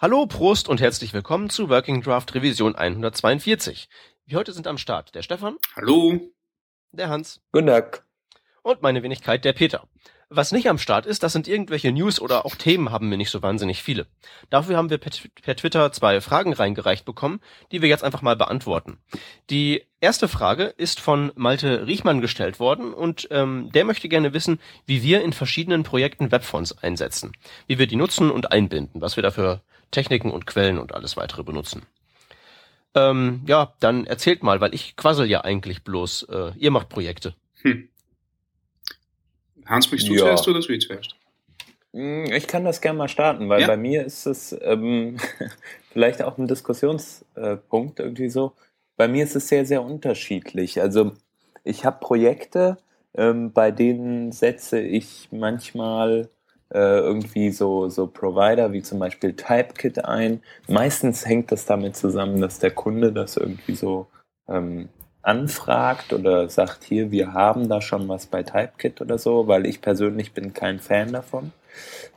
[0.00, 3.88] Hallo, Prost und herzlich willkommen zu Working Draft Revision 142.
[4.26, 5.56] Wir heute sind am Start der Stefan.
[5.74, 6.20] Hallo.
[6.92, 7.40] Der Hans.
[7.50, 8.04] Guten Tag.
[8.62, 9.88] Und meine Wenigkeit der Peter.
[10.28, 13.30] Was nicht am Start ist, das sind irgendwelche News oder auch Themen haben wir nicht
[13.30, 14.06] so wahnsinnig viele.
[14.50, 15.10] Dafür haben wir per,
[15.42, 17.40] per, Twitter zwei Fragen reingereicht bekommen,
[17.72, 18.98] die wir jetzt einfach mal beantworten.
[19.50, 24.60] Die erste Frage ist von Malte Riechmann gestellt worden und ähm, der möchte gerne wissen,
[24.86, 27.32] wie wir in verschiedenen Projekten Webfonts einsetzen,
[27.66, 31.42] wie wir die nutzen und einbinden, was wir dafür Techniken und Quellen und alles weitere
[31.42, 31.82] benutzen.
[32.94, 36.24] Ähm, ja, dann erzählt mal, weil ich quassel ja eigentlich bloß.
[36.24, 37.34] Äh, ihr macht Projekte.
[37.62, 37.88] Hm.
[39.66, 40.20] Hans, möchtest du ja.
[40.20, 41.14] zuerst oder soll ich zuerst?
[41.92, 43.66] Hm, ich kann das gerne mal starten, weil ja.
[43.66, 45.18] bei mir ist es ähm,
[45.92, 48.52] vielleicht auch ein Diskussionspunkt irgendwie so.
[48.96, 50.80] Bei mir ist es sehr, sehr unterschiedlich.
[50.80, 51.12] Also
[51.64, 52.78] ich habe Projekte,
[53.14, 56.28] ähm, bei denen setze ich manchmal
[56.70, 60.42] äh, irgendwie so, so Provider wie zum Beispiel Typekit ein.
[60.66, 64.06] Meistens hängt das damit zusammen, dass der Kunde das irgendwie so
[64.48, 64.88] ähm,
[65.22, 69.80] anfragt oder sagt, hier, wir haben da schon was bei Typekit oder so, weil ich
[69.80, 71.52] persönlich bin kein Fan davon.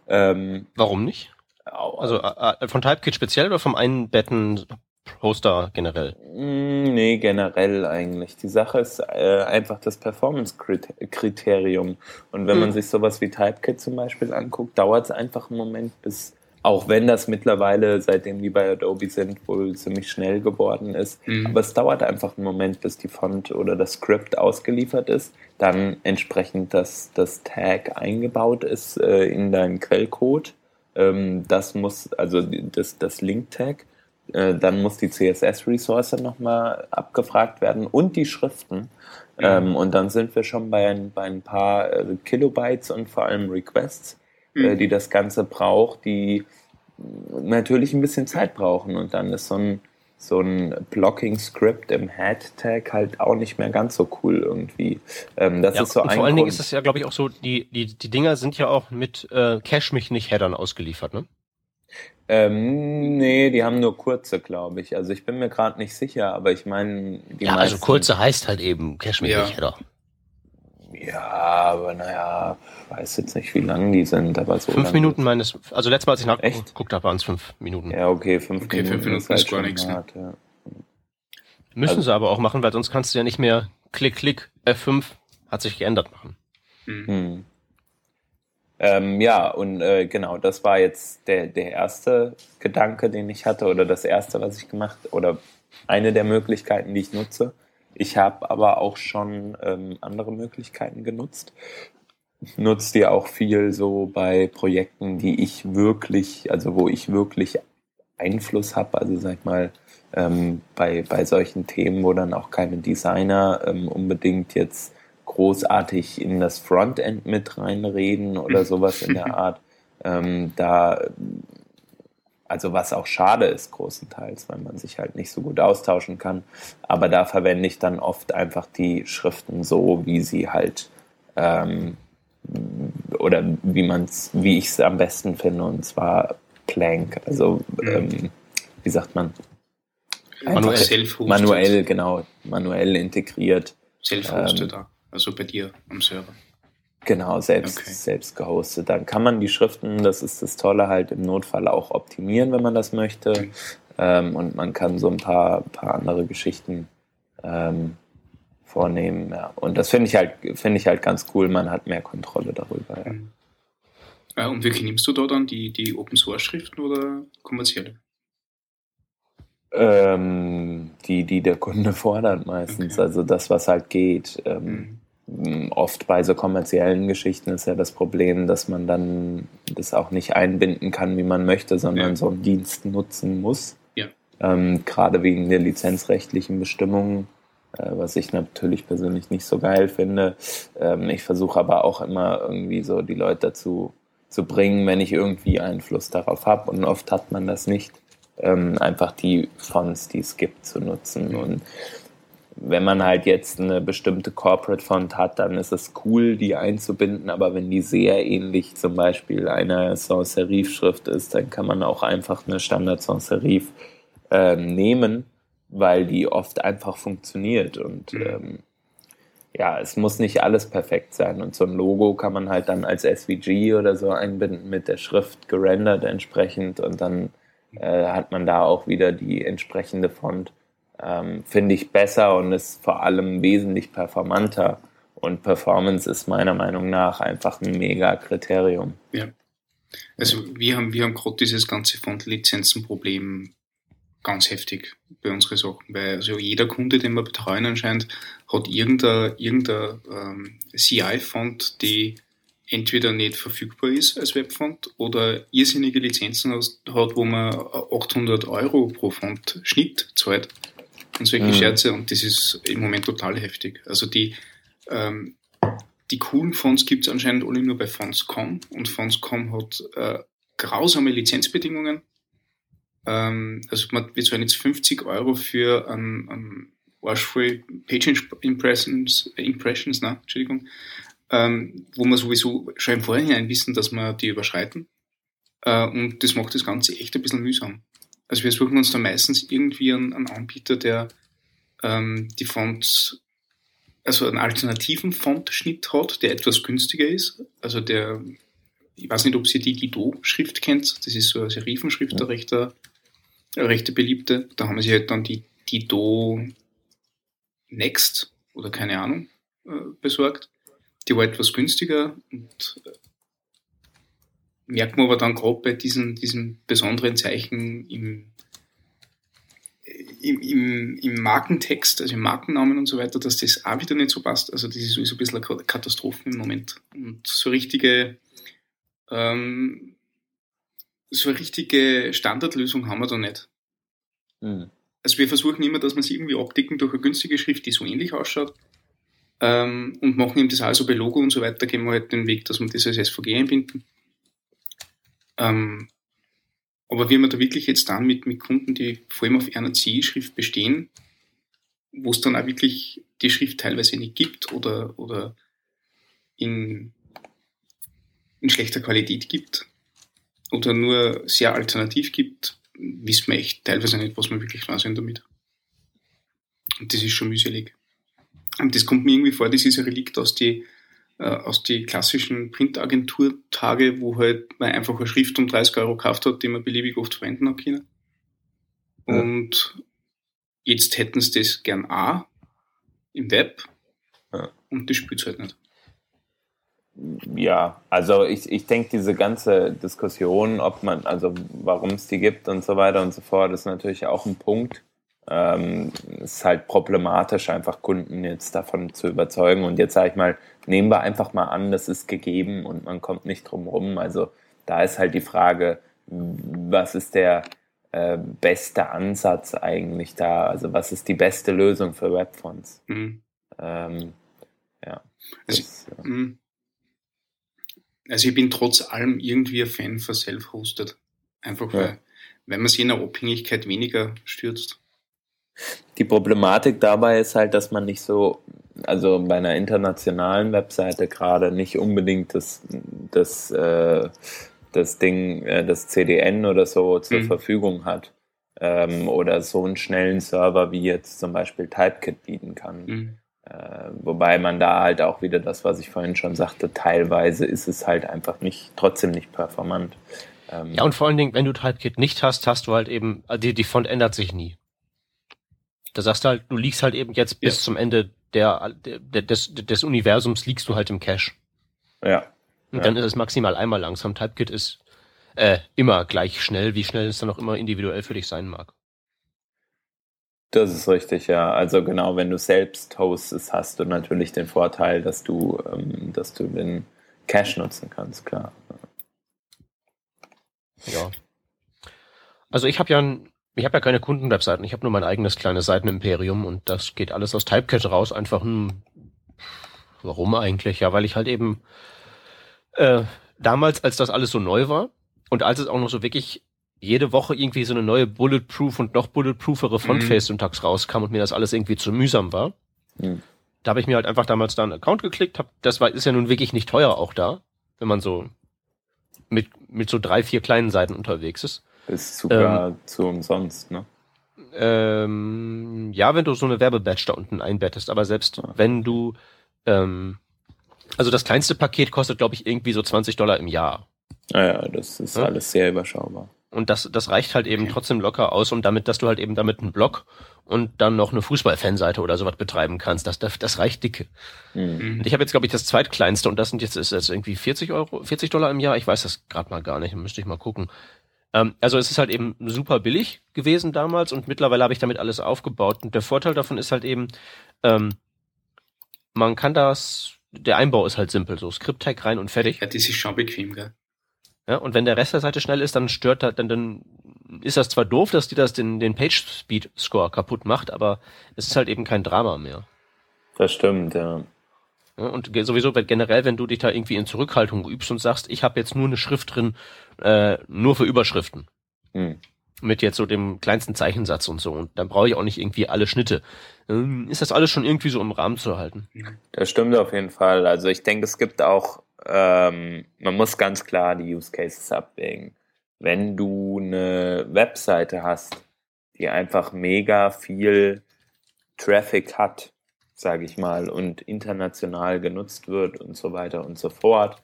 [0.07, 1.33] Ähm, Warum nicht?
[1.65, 4.65] Also äh, äh, von Typekit speziell oder vom Einbetten
[5.21, 6.15] Hoster generell?
[6.33, 8.37] Mm, nee, generell eigentlich.
[8.37, 11.97] Die Sache ist äh, einfach das Performance-Kriterium.
[12.31, 12.59] Und wenn hm.
[12.59, 16.87] man sich sowas wie Typekit zum Beispiel anguckt, dauert es einfach einen Moment, bis auch
[16.87, 21.25] wenn das mittlerweile, seitdem die bei Adobe sind, wohl ziemlich schnell geworden ist.
[21.27, 21.47] Mhm.
[21.47, 25.97] Aber es dauert einfach einen Moment, bis die Font oder das Script ausgeliefert ist, dann
[26.03, 30.53] entsprechend das, das Tag eingebaut ist äh, in deinen Quellcode.
[30.95, 33.85] Ähm, das muss, also das, das Link-Tag.
[34.33, 38.89] Äh, dann muss die CSS-Ressource nochmal abgefragt werden und die Schriften.
[39.37, 39.45] Mhm.
[39.45, 43.25] Ähm, und dann sind wir schon bei ein, bei ein paar äh, Kilobytes und vor
[43.25, 44.17] allem Requests
[44.55, 44.77] äh, mhm.
[44.77, 46.45] die das Ganze braucht, die
[47.41, 49.81] natürlich ein bisschen Zeit brauchen und dann ist so ein
[50.17, 54.99] so ein Blocking-Script im Head-Tag halt auch nicht mehr ganz so cool irgendwie.
[55.35, 57.11] Ähm, das ja, ist so ein vor allen Dingen ist es ja, glaube ich, auch
[57.11, 61.15] so, die, die, die Dinger sind ja auch mit äh, Cache mich nicht Headern ausgeliefert,
[61.15, 61.25] ne?
[62.33, 64.95] Ähm, nee, die haben nur kurze, glaube ich.
[64.95, 68.47] Also ich bin mir gerade nicht sicher, aber ich meine, die Ja, also kurze heißt
[68.47, 69.45] halt eben mich ja.
[69.45, 69.77] Header.
[70.93, 74.71] Ja, aber naja, weiß jetzt nicht, wie lang die sind, aber so.
[74.71, 77.91] Fünf Minuten meines, also letztes Mal, als ich nachgeguckt habe, waren es fünf Minuten.
[77.91, 78.93] Ja, okay, fünf okay, Minuten.
[78.93, 79.85] Fünf Minuten ist, halt gar nichts.
[79.85, 80.33] Hart, ja.
[81.75, 84.51] Müssen also, sie aber auch machen, weil sonst kannst du ja nicht mehr Klick, Klick,
[84.65, 85.03] F5
[85.49, 86.37] hat sich geändert machen.
[86.85, 87.45] Hm.
[88.81, 88.87] Hm.
[88.87, 93.67] Ähm, ja, und äh, genau, das war jetzt der, der erste Gedanke, den ich hatte,
[93.67, 95.37] oder das erste, was ich gemacht, oder
[95.87, 97.53] eine der Möglichkeiten, die ich nutze.
[97.93, 101.53] Ich habe aber auch schon ähm, andere Möglichkeiten genutzt.
[102.57, 107.59] Nutze die auch viel so bei Projekten, die ich wirklich, also wo ich wirklich
[108.17, 108.99] Einfluss habe.
[108.99, 109.71] Also sag mal,
[110.13, 114.93] ähm, bei, bei solchen Themen, wo dann auch keine Designer ähm, unbedingt jetzt
[115.31, 119.61] großartig in das Frontend mit reinreden oder sowas in der Art.
[120.03, 120.99] Ähm, da
[122.51, 126.43] also was auch schade ist großenteils, weil man sich halt nicht so gut austauschen kann.
[126.81, 130.89] Aber da verwende ich dann oft einfach die Schriften so, wie sie halt
[131.37, 131.95] ähm,
[133.17, 136.35] oder wie man's, wie ich es am besten finde, und zwar
[136.67, 137.21] Plank.
[137.25, 137.87] Also mhm.
[137.87, 138.29] ähm,
[138.83, 139.33] wie sagt man?
[140.43, 141.07] Manuell.
[141.19, 143.75] Manuell, genau, manuell integriert.
[144.03, 146.33] Self-hosted, ähm, also bei dir am Server.
[147.05, 147.91] Genau, selbst, okay.
[147.91, 148.89] selbst gehostet.
[148.89, 152.61] Dann kann man die Schriften, das ist das Tolle, halt im Notfall auch optimieren, wenn
[152.61, 153.31] man das möchte.
[153.31, 153.51] Okay.
[153.97, 156.87] Ähm, und man kann so ein paar, paar andere Geschichten
[157.43, 157.97] ähm,
[158.63, 159.29] vornehmen.
[159.29, 159.51] Ja.
[159.55, 161.49] Und das finde ich halt, finde ich halt ganz cool.
[161.49, 162.97] Man hat mehr Kontrolle darüber.
[163.03, 163.13] Ja.
[163.13, 163.31] Mhm.
[164.37, 167.95] Ja, und wirklich nimmst du da dann die, die Open Source Schriften oder kommerzielle?
[169.73, 172.93] Ähm, die, die der Kunde fordert meistens.
[172.93, 173.01] Okay.
[173.01, 174.41] Also das, was halt geht.
[174.45, 175.00] Ähm, mhm
[175.71, 180.35] oft bei so kommerziellen Geschichten ist ja das Problem, dass man dann das auch nicht
[180.35, 182.15] einbinden kann, wie man möchte, sondern ja.
[182.15, 183.77] so einen Dienst nutzen muss.
[183.95, 184.07] Ja.
[184.39, 187.27] Ähm, gerade wegen der lizenzrechtlichen Bestimmungen,
[187.77, 190.35] äh, was ich natürlich persönlich nicht so geil finde.
[190.79, 193.93] Ähm, ich versuche aber auch immer irgendwie so die Leute dazu
[194.27, 196.71] zu bringen, wenn ich irgendwie Einfluss darauf habe.
[196.71, 197.93] Und oft hat man das nicht,
[198.37, 201.35] ähm, einfach die Fonts, die es gibt, zu nutzen.
[201.35, 201.61] Und
[202.63, 207.31] wenn man halt jetzt eine bestimmte Corporate Font hat, dann ist es cool, die einzubinden,
[207.31, 211.81] aber wenn die sehr ähnlich zum Beispiel einer Sans Serif Schrift ist, dann kann man
[211.81, 213.71] auch einfach eine Standard Sans Serif
[214.29, 215.25] äh, nehmen,
[215.69, 218.21] weil die oft einfach funktioniert und mhm.
[218.21, 218.59] ähm,
[219.57, 222.85] ja, es muss nicht alles perfekt sein und so ein Logo kann man halt dann
[222.85, 227.31] als SVG oder so einbinden mit der Schrift gerendert entsprechend und dann
[227.75, 230.53] äh, hat man da auch wieder die entsprechende Font.
[231.03, 234.79] Ähm, Finde ich besser und ist vor allem wesentlich performanter.
[235.15, 238.93] Und Performance ist meiner Meinung nach einfach ein mega Kriterium.
[239.11, 239.29] Ja.
[240.17, 243.53] Also wir haben, wir haben gerade dieses ganze Font-Lizenzen-Problem
[244.23, 248.07] ganz heftig bei unseren Sachen, weil also jeder Kunde, den wir betreuen anscheinend,
[248.51, 252.15] hat irgendeine, irgendeine ähm, CI-Font, die
[252.67, 259.11] entweder nicht verfügbar ist als Webfont oder irrsinnige Lizenzen hat, wo man 800 Euro pro
[259.11, 260.47] Font Schnitt zahlt
[261.21, 261.53] und solche mhm.
[261.53, 263.81] Scherze und das ist im Moment total heftig.
[263.85, 264.35] Also die,
[264.89, 265.35] ähm,
[266.09, 270.19] die coolen Fonts gibt es anscheinend alle nur bei Fonts.com und Fonts.com hat äh,
[270.57, 272.01] grausame Lizenzbedingungen.
[273.05, 276.71] Ähm, also man, wir zahlen jetzt 50 Euro für ein, ein
[277.03, 280.67] arschvoll Page Impressions, Impressions, na, Entschuldigung,
[281.29, 284.87] ähm, wo wir sowieso schon im Vorhinein wissen, dass wir die überschreiten.
[285.61, 287.83] Äh, und das macht das Ganze echt ein bisschen mühsam.
[288.31, 291.09] Also wir suchen uns da meistens irgendwie einen, einen Anbieter, der
[291.83, 293.19] ähm, die Fonts,
[294.05, 297.43] also einen alternativen Fontschnitt hat, der etwas günstiger ist.
[297.59, 298.23] Also der,
[298.95, 301.05] ich weiß nicht, ob Sie die Guido-Schrift kennt.
[301.05, 302.73] Das ist so eine Serifenschrift, eine rechte,
[303.57, 304.47] rechte beliebte.
[304.55, 306.39] Da haben Sie halt dann die Guido
[307.67, 309.27] Next oder keine Ahnung
[309.65, 310.49] äh, besorgt.
[311.09, 312.91] Die war etwas günstiger und äh,
[314.67, 318.31] merkt man aber dann gerade bei diesen, diesen besonderen Zeichen im,
[320.21, 324.11] im, im, im Markentext, also im Markennamen und so weiter, dass das auch wieder nicht
[324.11, 324.51] so passt.
[324.53, 326.75] Also das ist sowieso ein bisschen eine Katastrophe im Moment.
[326.93, 328.17] Und so richtige,
[329.09, 329.95] ähm,
[331.09, 333.49] so eine richtige Standardlösung haben wir da nicht.
[334.41, 334.69] Mhm.
[335.03, 337.85] Also wir versuchen immer, dass wir sie irgendwie abdecken durch eine günstige Schrift, die so
[337.85, 338.53] ähnlich ausschaut,
[339.39, 342.27] ähm, und machen ihm das also bei Logo und so weiter, gehen wir halt den
[342.27, 343.83] Weg, dass wir das als SVG einbinden.
[345.41, 345.87] Ähm,
[346.87, 349.73] aber wie wir da wirklich jetzt dann mit, mit Kunden, die vor allem auf einer
[349.73, 350.89] CI-Schrift bestehen,
[351.91, 355.35] wo es dann auch wirklich die Schrift teilweise nicht gibt oder, oder
[356.35, 356.93] in,
[358.39, 359.67] in schlechter Qualität gibt
[360.51, 365.23] oder nur sehr alternativ gibt, wissen wir echt teilweise nicht, was wir wirklich dran damit.
[366.79, 367.73] Und das ist schon mühselig.
[368.59, 370.65] Und das kommt mir irgendwie vor, das ist ein Relikt aus die,
[371.25, 376.43] aus die klassischen Printagenturtage, wo halt man einfach eine Schrift um 30 Euro gekauft hat,
[376.43, 377.87] die man beliebig oft verwenden hat können.
[379.07, 379.19] Ja.
[379.19, 379.83] Und
[380.63, 382.25] jetzt hätten sie das gern auch
[383.13, 383.63] im Web
[384.33, 384.49] ja.
[384.69, 385.57] und das spielt halt nicht.
[387.35, 392.47] Ja, also ich, ich denke, diese ganze Diskussion, ob man, also warum es die gibt
[392.47, 394.83] und so weiter und so fort, ist natürlich auch ein Punkt
[395.31, 399.63] ähm, ist halt problematisch, einfach Kunden jetzt davon zu überzeugen.
[399.63, 402.99] Und jetzt sage ich mal, nehmen wir einfach mal an, das ist gegeben und man
[402.99, 403.97] kommt nicht drum rum.
[403.97, 404.31] Also
[404.65, 407.43] da ist halt die Frage, was ist der
[407.93, 410.47] äh, beste Ansatz eigentlich da?
[410.47, 412.83] Also was ist die beste Lösung für Webfonts?
[412.87, 413.21] Mhm.
[413.57, 414.13] Ähm,
[414.85, 415.01] ja.
[415.47, 416.03] Also, das, ja.
[416.03, 416.39] Mhm.
[418.09, 420.97] also, ich bin trotz allem irgendwie ein Fan für Self-Hosted.
[421.39, 421.97] Einfach weil, ja.
[422.47, 424.80] weil man sich in der Abhängigkeit weniger stürzt.
[425.97, 428.39] Die Problematik dabei ist halt, dass man nicht so,
[428.83, 432.61] also bei einer internationalen Webseite gerade nicht unbedingt das,
[433.11, 434.09] das, äh,
[434.71, 437.25] das Ding, äh, das CDN oder so zur mhm.
[437.25, 438.13] Verfügung hat.
[438.59, 442.85] Ähm, oder so einen schnellen Server wie jetzt zum Beispiel Typekit bieten kann.
[442.85, 443.17] Mhm.
[443.43, 447.67] Äh, wobei man da halt auch wieder das, was ich vorhin schon sagte, teilweise ist
[447.67, 449.97] es halt einfach nicht, trotzdem nicht performant.
[450.49, 453.23] Ähm, ja, und vor allen Dingen, wenn du Typekit nicht hast, hast du halt eben,
[453.37, 454.57] die, die Font ändert sich nie.
[455.93, 457.61] Da sagst du halt, du liegst halt eben jetzt bis ja.
[457.61, 461.31] zum Ende der, der, des, des Universums liegst du halt im Cache.
[462.03, 462.25] Ja.
[462.71, 462.83] Und ja.
[462.83, 464.15] dann ist es maximal einmal langsam.
[464.15, 464.79] Typekit ist
[465.35, 468.73] äh, immer gleich schnell, wie schnell es dann auch immer individuell für dich sein mag.
[470.51, 471.53] Das ist richtig, ja.
[471.53, 476.33] Also genau, wenn du selbst hostest, hast du natürlich den Vorteil, dass du, ähm, dass
[476.33, 476.85] du den
[477.27, 478.51] Cache nutzen kannst, klar.
[480.85, 481.11] Ja.
[482.49, 485.35] Also ich habe ja ein ich habe ja keine Kundenwebseiten, ich habe nur mein eigenes
[485.35, 488.11] kleines Seitenimperium und das geht alles aus Typekit raus.
[488.11, 488.81] Einfach, hm,
[490.01, 490.79] warum eigentlich?
[490.79, 491.61] Ja, weil ich halt eben
[492.73, 493.03] äh,
[493.39, 494.89] damals, als das alles so neu war
[495.29, 496.43] und als es auch noch so wirklich
[496.79, 500.67] jede Woche irgendwie so eine neue Bulletproof und noch bulletproofere Frontface-Syntax mhm.
[500.67, 502.53] rauskam und mir das alles irgendwie zu mühsam war,
[502.97, 503.21] mhm.
[503.63, 506.05] da habe ich mir halt einfach damals da einen Account geklickt, hab, das war, ist
[506.05, 507.41] ja nun wirklich nicht teuer auch da,
[507.77, 508.25] wenn man so
[509.29, 511.63] mit, mit so drei, vier kleinen Seiten unterwegs ist.
[511.91, 513.85] Ist sogar ähm, zu umsonst, ne?
[514.53, 518.43] Ähm, ja, wenn du so eine Werbebadge da unten einbettest, aber selbst ja.
[518.55, 519.13] wenn du,
[519.65, 520.17] ähm,
[520.97, 523.87] also das kleinste Paket kostet, glaube ich, irgendwie so 20 Dollar im Jahr.
[524.33, 525.23] Naja, das ist ja?
[525.23, 526.29] alles sehr überschaubar.
[526.49, 529.35] Und das, das reicht halt eben trotzdem locker aus, um damit, dass du halt eben
[529.35, 530.05] damit einen Blog
[530.43, 533.07] und dann noch eine Fußballfanseite oder sowas betreiben kannst.
[533.07, 534.07] Das, das, das reicht dicke.
[534.53, 534.97] Mhm.
[534.99, 537.37] Und ich habe jetzt, glaube ich, das zweitkleinste und das sind jetzt, ist jetzt irgendwie
[537.37, 538.75] 40 Euro, 40 Dollar im Jahr.
[538.75, 540.69] Ich weiß das gerade mal gar nicht, müsste ich mal gucken.
[541.33, 544.97] Ähm, also es ist halt eben super billig gewesen damals und mittlerweile habe ich damit
[544.97, 545.83] alles aufgebaut.
[545.83, 547.07] Und der Vorteil davon ist halt eben,
[547.63, 547.89] ähm,
[549.13, 552.61] man kann das, der Einbau ist halt simpel, so Script-Tag rein und fertig.
[552.61, 553.73] Ja, das ist schon bequem, gell?
[554.47, 556.81] Ja, und wenn der Rest der Seite schnell ist, dann stört da, dann, dann
[557.41, 560.99] ist das zwar doof, dass die das den, den Page-Speed-Score kaputt macht, aber
[561.35, 562.67] es ist halt eben kein Drama mehr.
[563.37, 564.23] Das stimmt, ja.
[564.97, 568.43] Ja, und sowieso generell, wenn du dich da irgendwie in Zurückhaltung übst und sagst, ich
[568.43, 569.55] habe jetzt nur eine Schrift drin,
[570.01, 571.47] äh, nur für Überschriften.
[571.93, 572.19] Hm.
[572.61, 574.51] Mit jetzt so dem kleinsten Zeichensatz und so.
[574.51, 576.21] Und dann brauche ich auch nicht irgendwie alle Schnitte.
[576.69, 578.87] Ähm, Ist das alles schon irgendwie so im Rahmen zu halten?
[579.31, 580.45] Das stimmt auf jeden Fall.
[580.45, 585.35] Also ich denke, es gibt auch, ähm, man muss ganz klar die Use Cases abwägen.
[585.79, 588.37] Wenn du eine Webseite hast,
[588.99, 590.83] die einfach mega viel
[591.57, 592.53] Traffic hat,
[593.01, 597.21] sage ich mal, und international genutzt wird und so weiter und so fort,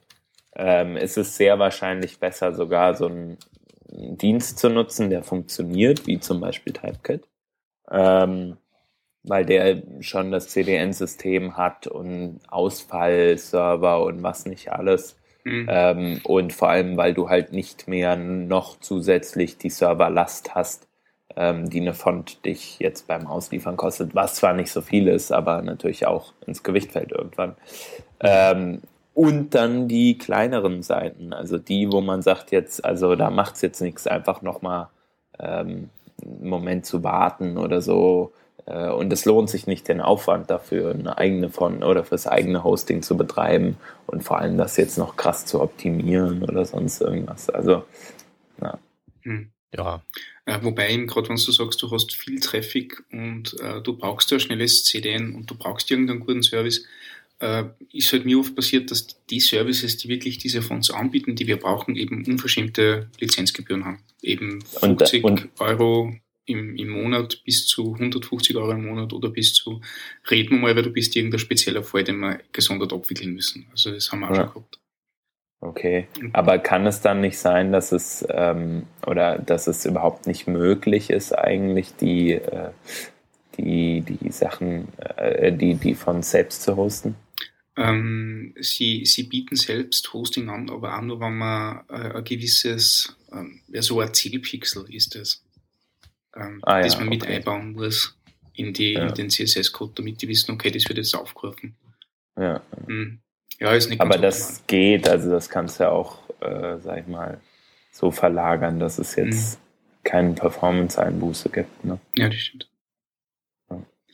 [0.55, 3.37] ähm, ist es sehr wahrscheinlich besser, sogar so einen
[3.89, 7.23] Dienst zu nutzen, der funktioniert, wie zum Beispiel Typekit.
[7.89, 8.57] Ähm,
[9.23, 15.17] weil der schon das CDN-System hat und Ausfallserver und was nicht alles.
[15.43, 15.67] Mhm.
[15.69, 20.86] Ähm, und vor allem, weil du halt nicht mehr noch zusätzlich die Serverlast hast,
[21.35, 25.31] ähm, die eine Font dich jetzt beim Ausliefern kostet, was zwar nicht so viel ist,
[25.31, 27.55] aber natürlich auch ins Gewicht fällt irgendwann.
[28.19, 28.81] Ähm,
[29.13, 33.61] und dann die kleineren Seiten, also die, wo man sagt jetzt, also da macht es
[33.61, 34.89] jetzt nichts, einfach nochmal
[35.39, 35.89] ähm,
[36.23, 38.31] einen Moment zu warten oder so.
[38.65, 42.63] Äh, Und es lohnt sich nicht, den Aufwand dafür, eine eigene von oder fürs eigene
[42.63, 47.49] Hosting zu betreiben und vor allem das jetzt noch krass zu optimieren oder sonst irgendwas.
[47.49, 47.83] Also,
[49.25, 49.51] Mhm.
[49.75, 50.03] Ja.
[50.45, 54.31] Äh, wobei eben gerade, wenn du sagst, du hast viel Traffic und äh, du brauchst
[54.31, 56.85] ja ein schnelles CDN und du brauchst irgendeinen guten Service,
[57.39, 61.47] äh, ist halt mir oft passiert, dass die Services, die wirklich diese Fonds anbieten, die
[61.47, 63.99] wir brauchen, eben unverschämte Lizenzgebühren haben.
[64.21, 69.29] Eben Und- 50 und- Euro im, im Monat bis zu 150 Euro im Monat oder
[69.29, 69.81] bis zu,
[70.31, 73.67] reden wir mal, weil du bist irgendein spezieller Fall, den wir gesondert abwickeln müssen.
[73.71, 74.43] Also das haben wir auch Ja.
[74.45, 74.79] schon gehabt.
[75.61, 76.07] Okay.
[76.33, 81.09] Aber kann es dann nicht sein, dass es ähm, oder dass es überhaupt nicht möglich
[81.09, 82.71] ist, eigentlich die, äh,
[83.57, 84.87] die, die Sachen,
[85.17, 87.15] äh, die, die von selbst zu hosten?
[87.75, 93.15] Ähm, sie, sie bieten selbst Hosting an, aber auch nur, wenn man äh, ein gewisses,
[93.31, 95.43] ähm, ja, so ein Zielpixel ist es,
[96.35, 97.35] ähm, Ah, ja, das man mit okay.
[97.35, 98.17] einbauen muss
[98.53, 99.07] in, die, Ja.
[99.07, 101.75] in den CSS-Code, damit die wissen, okay, das wird jetzt aufgerufen.
[102.35, 102.61] Ja.
[102.87, 103.19] Hm.
[103.59, 107.07] Ja, ist nicht Aber das geht, also das kannst du ja auch, äh, sag ich
[107.07, 107.39] mal,
[107.91, 109.59] so verlagern, dass es jetzt
[110.03, 111.83] keine Performance-Einbuße gibt.
[111.83, 111.99] Ne?
[112.15, 112.69] Ja, das stimmt.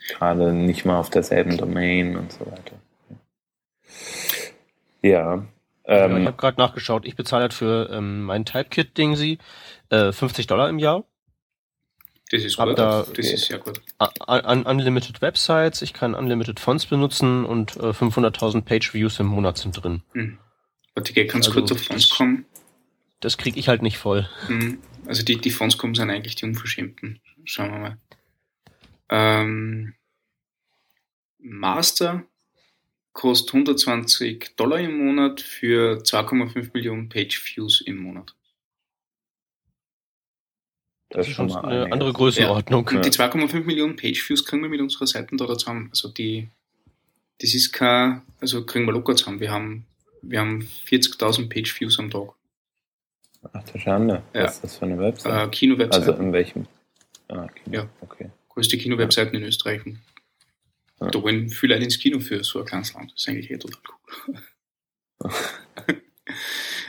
[0.10, 2.76] Gerade nicht mal auf derselben Domain und so weiter.
[5.02, 5.46] Ja.
[5.88, 7.06] ja ich Ähm, habe gerade nachgeschaut.
[7.06, 9.38] Ich bezahle halt für ähm, mein Typekit-Ding sie
[9.90, 11.04] äh, 50 Dollar im Jahr.
[12.34, 12.78] Das ist gut.
[12.80, 13.80] da- das ist sehr gut.
[14.28, 19.58] Un un unlimited Websites, ich kann unlimited Fonts benutzen und äh, 500.000 Page-Views im Monat
[19.60, 20.02] sind drin.
[20.14, 20.40] Hm.
[20.96, 22.46] Warte, geh ganz Also, kurz auf Fonts kommen.
[23.20, 24.28] Das kriege ich halt nicht voll.
[24.48, 24.80] Hm.
[25.06, 27.20] Also die, die Fonts kommen sind eigentlich die Unverschämten.
[27.46, 27.98] Schauen wir mal.
[29.10, 29.94] Ähm,
[31.40, 32.24] Master
[33.12, 38.34] kostet 120 Dollar im Monat für 2,5 Millionen Page-Views im Monat.
[41.14, 42.88] Das ist schon mal eine andere Größenordnung.
[42.88, 45.90] Und die 2,5 Millionen Page-Views kriegen wir mit unserer Seiten da zusammen.
[45.92, 46.48] Also die,
[47.40, 49.40] das ist kein, also kriegen wir locker zusammen.
[49.40, 49.86] Wir haben,
[50.24, 52.30] wir haben 40.000 Page-Views am Tag.
[53.52, 54.24] Ach du Schande.
[54.34, 54.46] Ja.
[54.46, 55.48] Was ist das für eine Website?
[55.48, 56.10] Äh, Kino-Webseiten.
[56.10, 56.66] also in welchem?
[57.28, 57.62] Ah, okay.
[57.72, 57.90] Ja.
[58.02, 58.30] Okay.
[58.50, 59.82] größte Kino-Webseiten in Österreich.
[61.00, 61.10] Ja.
[61.10, 63.12] Da wollen viele Leute ins Kino für so ein kleines Land.
[63.12, 63.82] Das ist eigentlich eh total
[64.28, 64.36] cool.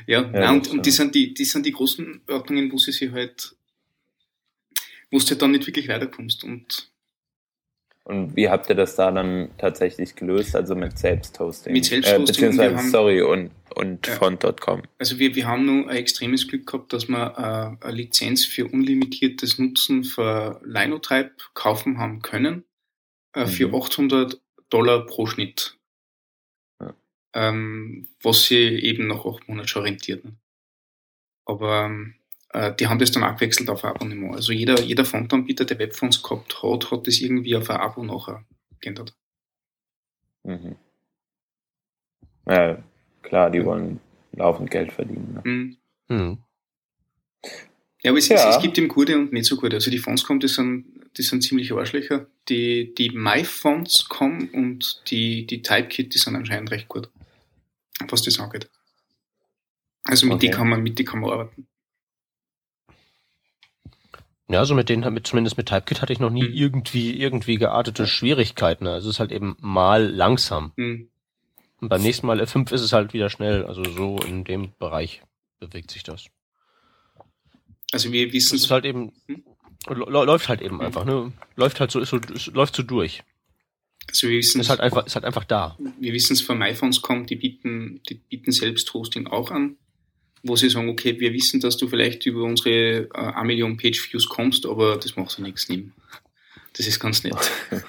[0.07, 2.93] ja, nein, das und, und die sind die, die sind die großen Ordnungen, wo sie
[2.93, 3.55] sich halt,
[5.11, 6.45] wo du dann nicht wirklich weiterkommst.
[6.45, 6.91] Und
[8.07, 10.55] Und wie habt ihr das da dann tatsächlich gelöst?
[10.55, 11.73] Also mit Selbsthosting?
[11.73, 14.15] Mit Selbsthosting, Äh, beziehungsweise, haben- sorry, und, und Ja.
[14.17, 14.83] Font.com.
[14.99, 18.67] also wir, wir haben nur ein extremes Glück gehabt, dass wir äh, eine Lizenz für
[18.67, 22.65] unlimitiertes Nutzen für Linotype kaufen haben können,
[23.33, 23.75] äh, für Mhm.
[23.77, 25.79] 800 Dollar pro Schnitt.
[26.83, 26.95] Ja.
[27.33, 30.25] Ähm, was sie eben nach acht Monaten schon rentiert.
[30.27, 30.35] Ne?
[31.47, 32.24] Aber ähm, äh,
[32.79, 34.35] die haben das dann auch gewechselt auf ein Abonnement.
[34.37, 38.45] Also jeder, jeder Fontanbieter, der Webfonts gehabt hat, hat das irgendwie auf ein Abo nachher
[38.81, 39.15] geändert.
[40.45, 40.77] Mhm.
[42.47, 42.83] Ja,
[43.23, 44.01] klar, die wollen
[44.33, 45.35] laufend Geld verdienen.
[45.35, 45.51] Ne?
[45.51, 45.77] Mhm.
[46.09, 46.39] Hm.
[48.03, 48.37] Ja, aber es, Ja.
[48.51, 49.77] es, es gibt eben gute und nicht so gute.
[49.77, 50.85] Also die Fonts.com, die sind,
[51.17, 52.27] die sind ziemlich Arschlöcher.
[52.51, 57.09] Die, die MyFonts.com und die, die Typekit, die sind anscheinend recht gut.
[58.09, 58.69] Was das angeht.
[60.05, 60.47] Also mit Okay.
[60.47, 61.67] die kann man, mit die kann man arbeiten.
[64.49, 66.55] Ja, also mit denen, mit, zumindest mit Typekit hatte ich noch nie Mhm.
[66.55, 68.87] irgendwie, irgendwie geartete Schwierigkeiten.
[68.87, 70.73] Also es ist halt eben mal langsam.
[70.77, 71.09] Hm.
[71.81, 73.65] Und beim nächsten Mal F5 ist es halt wieder schnell.
[73.65, 75.23] Also so in dem Bereich
[75.61, 76.27] bewegt sich das.
[77.93, 79.45] Also wir wissen Es ist halt eben, Hm?
[79.89, 81.33] lä- läuft halt eben einfach, ne?
[81.57, 83.23] Läuft halt so, ist so, ist, läuft so durch.
[84.09, 85.77] also wir wissen Ist halt einfach, ist halt einfach da.
[86.01, 89.77] wir wissen es von MyPhones.com, die bieten, die bieten selbst Hosting auch an,
[90.45, 94.13] wo sie sagen, okay, wir wissen, dass du vielleicht über unsere äh, 1 Million Page
[94.13, 95.93] Views kommst, aber das macht so nichts, nimm.
[96.77, 97.35] Das ist ganz nett.